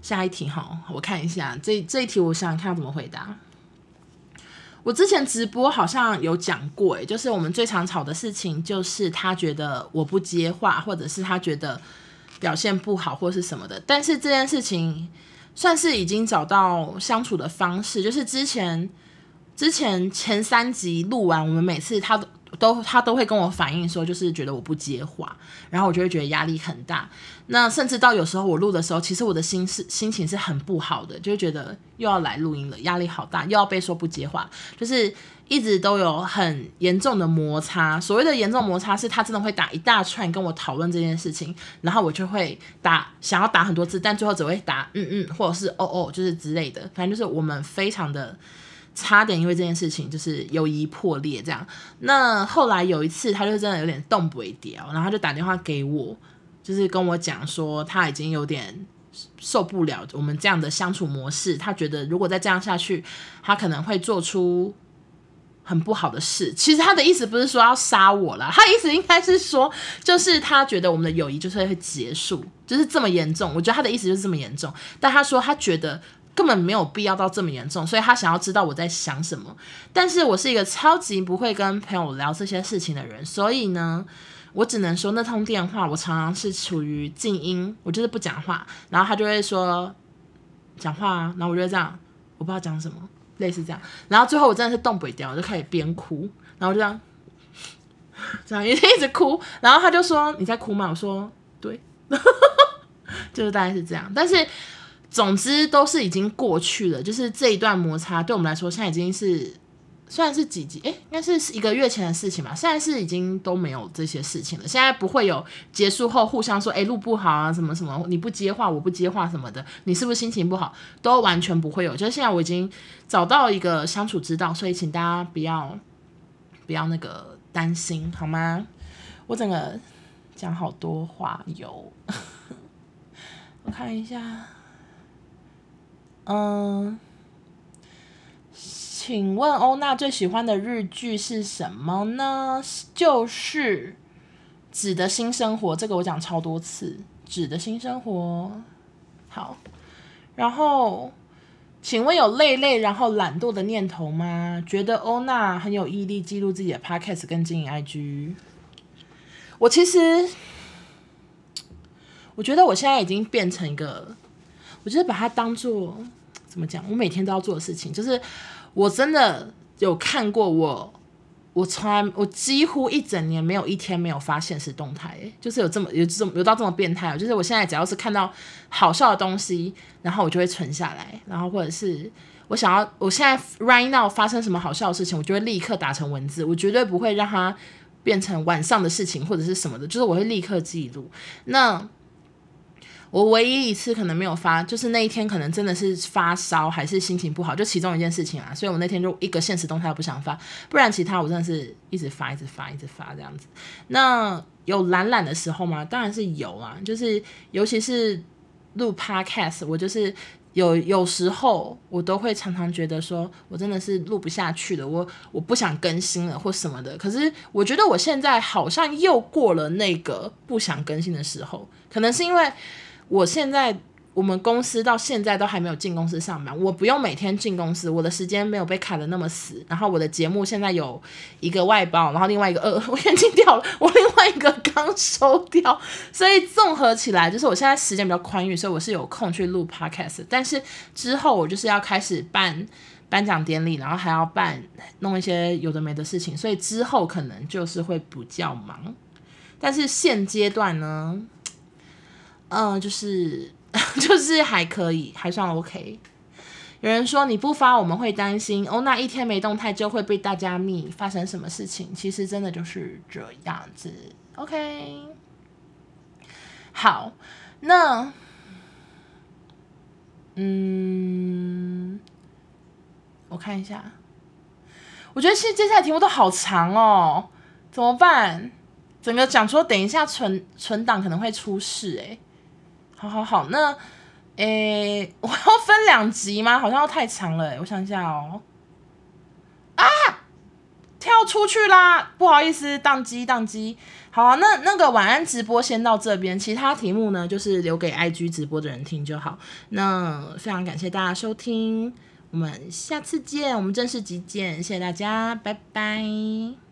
[0.00, 3.36] 下一题哈，我看一下这这一题，我想想看要怎么回答。
[4.84, 11.78] 我之前直播好像有讲过，诶，就是我们最常吵的事情，就是他觉得我不接话，或者是他觉得
[12.40, 13.78] 表现不好，或是什么的。
[13.86, 15.10] 但是这件事情
[15.54, 18.88] 算是已经找到相处的方式，就是之前。
[19.56, 22.26] 之前前三集录完，我们每次他都
[22.58, 25.36] 都他都会跟我反映说，就是觉得我不接话，
[25.70, 27.08] 然后我就会觉得压力很大。
[27.46, 35.12] 那甚至到有时候我录的时候，其实我的心是心情是很不好的，就觉得又要来录音了，压力好大，又要被说不接话，就是
[35.46, 38.00] 一直都有很严重的摩擦。
[38.00, 48.36] 所谓的严重摩擦，是他真的会打一大串跟我讨论这件事情，然后我就会打想要打很多字，但最后只会打嗯嗯或者是哦哦，就是之类的，反正就是我们非常的。
[48.94, 51.66] 差点因为这件事情就是友谊破裂这样。
[51.98, 56.16] 那后来有一次，他就真的有点动不掉，然后他就打电话给我，
[56.62, 58.86] 就是跟我讲说他已经有点
[59.40, 61.56] 受不了我们这样的相处模式。
[61.56, 63.02] 他觉得如果再这样下去，
[63.42, 64.72] 他可能会做出
[65.64, 66.54] 很不好的事。
[66.54, 69.68] 其实他的意思不是说要杀我啦，他的意思应该是说，
[70.04, 73.52] 就是他觉得我们的友谊就是会结束，就是这么严重。
[73.56, 76.00] 我觉得他的意思就是这么严重，但他说他觉得。
[76.34, 79.56] 根本没有必要到这么严重，所以他想要知道我在想什么。
[79.92, 84.04] 但是我是一个超级不会跟朋友聊这些事情的人，所以呢，
[84.52, 89.94] 我只能说那通电话我常常是处于静音，我就是不讲话，然后他就会说
[90.76, 91.96] 讲话啊，然后我就这样，
[92.36, 92.96] 我不知道讲什么，
[93.38, 96.28] 类似这样，然后最后我真的是动不掉，我就开始边哭，
[96.58, 97.00] 然后就这样
[98.44, 100.88] 这样一直哭， 然后他就说你在哭吗？
[100.90, 101.30] 我说
[101.60, 101.80] 对，
[103.32, 104.44] 就是大概是这样，但是。
[105.14, 109.54] 总之都是已经过去了，就是这一段摩擦对我们来说，现在已经是
[110.08, 112.52] 算是几集，诶，应该是一个月前的事情吧。
[112.52, 121.94] 现在是已经都没有这些事情了，现在不会有结束后互相说，诶，录不好啊，什么什么，你不接话，我不接话什么的，你是不是心情不好，都完全不会有。
[121.96, 122.68] 就是现在我已经
[123.06, 125.78] 找到一个相处之道，所以请大家不要
[126.66, 128.66] 不要那个担心，好吗？
[129.28, 129.78] 我整个
[130.34, 131.92] 讲好多话有，
[133.62, 134.20] 我看一下。
[136.26, 136.98] 嗯，
[138.52, 142.62] 请问欧娜最喜欢的日剧是什么呢？
[142.94, 143.88] 就是
[144.72, 147.00] 《纸的新生活》，这个我讲超多次，
[147.30, 148.50] 《纸的新生活》
[149.28, 149.56] 好。
[150.34, 151.12] 然后
[151.82, 154.64] 请问有累累然后懒惰的念头吗？
[154.66, 158.34] 觉得欧娜很有毅力记录自己的 podcast 跟经营 IG。
[159.58, 160.28] 我其实，
[162.34, 164.16] 我觉得我现在已经变成一个，
[164.84, 165.98] 我就是把它当做
[166.46, 166.84] 怎么讲？
[166.88, 168.20] 我每天都要做的事情，就是
[168.74, 170.92] 我真的有看过我。
[171.52, 178.28] 我从来，我几乎一整年没有一天没有发限时动态，就是有这么有这么有到这么变态，就是我现在只要是看到
[178.68, 179.72] 好笑的东西，
[180.02, 182.10] 然后我就会存下来，然后或者是
[182.48, 187.56] 我想要，我现在 right now 发生什么好笑的事情，我就会立刻打成文字，我绝对不会让它
[188.02, 191.08] 变成晚上的事情或者是什么的，就是我会立刻记录。
[191.44, 191.88] 那
[193.14, 200.36] 我唯一一次可能没有发，就是那一天可能真的是发烧还是心情不好，就其中一件事情啊，所以我那天就一个现实动态都不想发，
[200.68, 203.46] 不然其他我真的是一直发，一直发，一直发这样子。
[203.86, 205.84] 那有懒懒的时候吗？
[205.84, 208.20] 当然是有啊，就是尤其是
[208.72, 210.12] 录 podcast，我就是
[210.54, 216.98] 有有时候我都会常常觉得说我真的是录不下去了，我我不想更新了或什么的。
[216.98, 222.52] 可是我觉得我现在好像又过了那个不想更新的时候，可能是因为。
[223.08, 223.76] 我现在
[224.12, 229.64] 我们公司到现在都还没有进公司上班，我不用每天进公司，我的时间没有被卡得那么死。
[229.68, 231.02] 然后我的节目现在有
[231.40, 235.80] 一个外包，然后另外一个呃， 我眼睛掉了，我另外一个刚收掉，
[236.12, 240.24] 所以综合起来就是我现在时间比较宽裕，所以我是有空去录 podcast。
[240.28, 240.62] 但是
[240.94, 242.64] 之后我就是要开始办
[243.08, 244.62] 颁奖典礼，然后还要办
[245.00, 248.94] 弄一些有的没的事情，所以之后可能就是会比较忙。
[249.58, 251.20] 但是现阶段呢？
[252.48, 253.52] 嗯，就是
[254.00, 255.98] 就是还可以，还算 OK。
[256.80, 261.94] 有人说你不发我们会担心哦，那一天没动态就会被大家密，发生什么事情？
[261.94, 263.90] 其实真的就是这样子。
[264.36, 265.02] OK，
[266.72, 267.12] 好，
[267.60, 268.12] 那
[270.34, 271.98] 嗯，
[273.30, 273.82] 我看一下，
[275.14, 277.30] 我觉得现接下来题目都好长哦，
[277.72, 278.50] 怎么办？
[279.00, 282.18] 整个讲说等一下存存档可能会出事哎。
[283.04, 283.76] 好好好，那，
[284.36, 285.34] 诶、 我要
[285.66, 286.58] 分两集吗？
[286.58, 288.40] 好像要太长了，我想一下哦。
[289.76, 289.84] 啊，
[290.98, 292.12] 跳出去啦！
[292.16, 293.76] 不好意思，宕机宕机。
[294.10, 299.38] 好啊，那那个晚安直播先到这边，其他题目呢，就是留给 IG 直播的人听就好。
[299.70, 301.92] 那非常感谢大家收听，
[302.30, 306.63] 我们下次见，我们正式集见，谢谢大家，拜拜。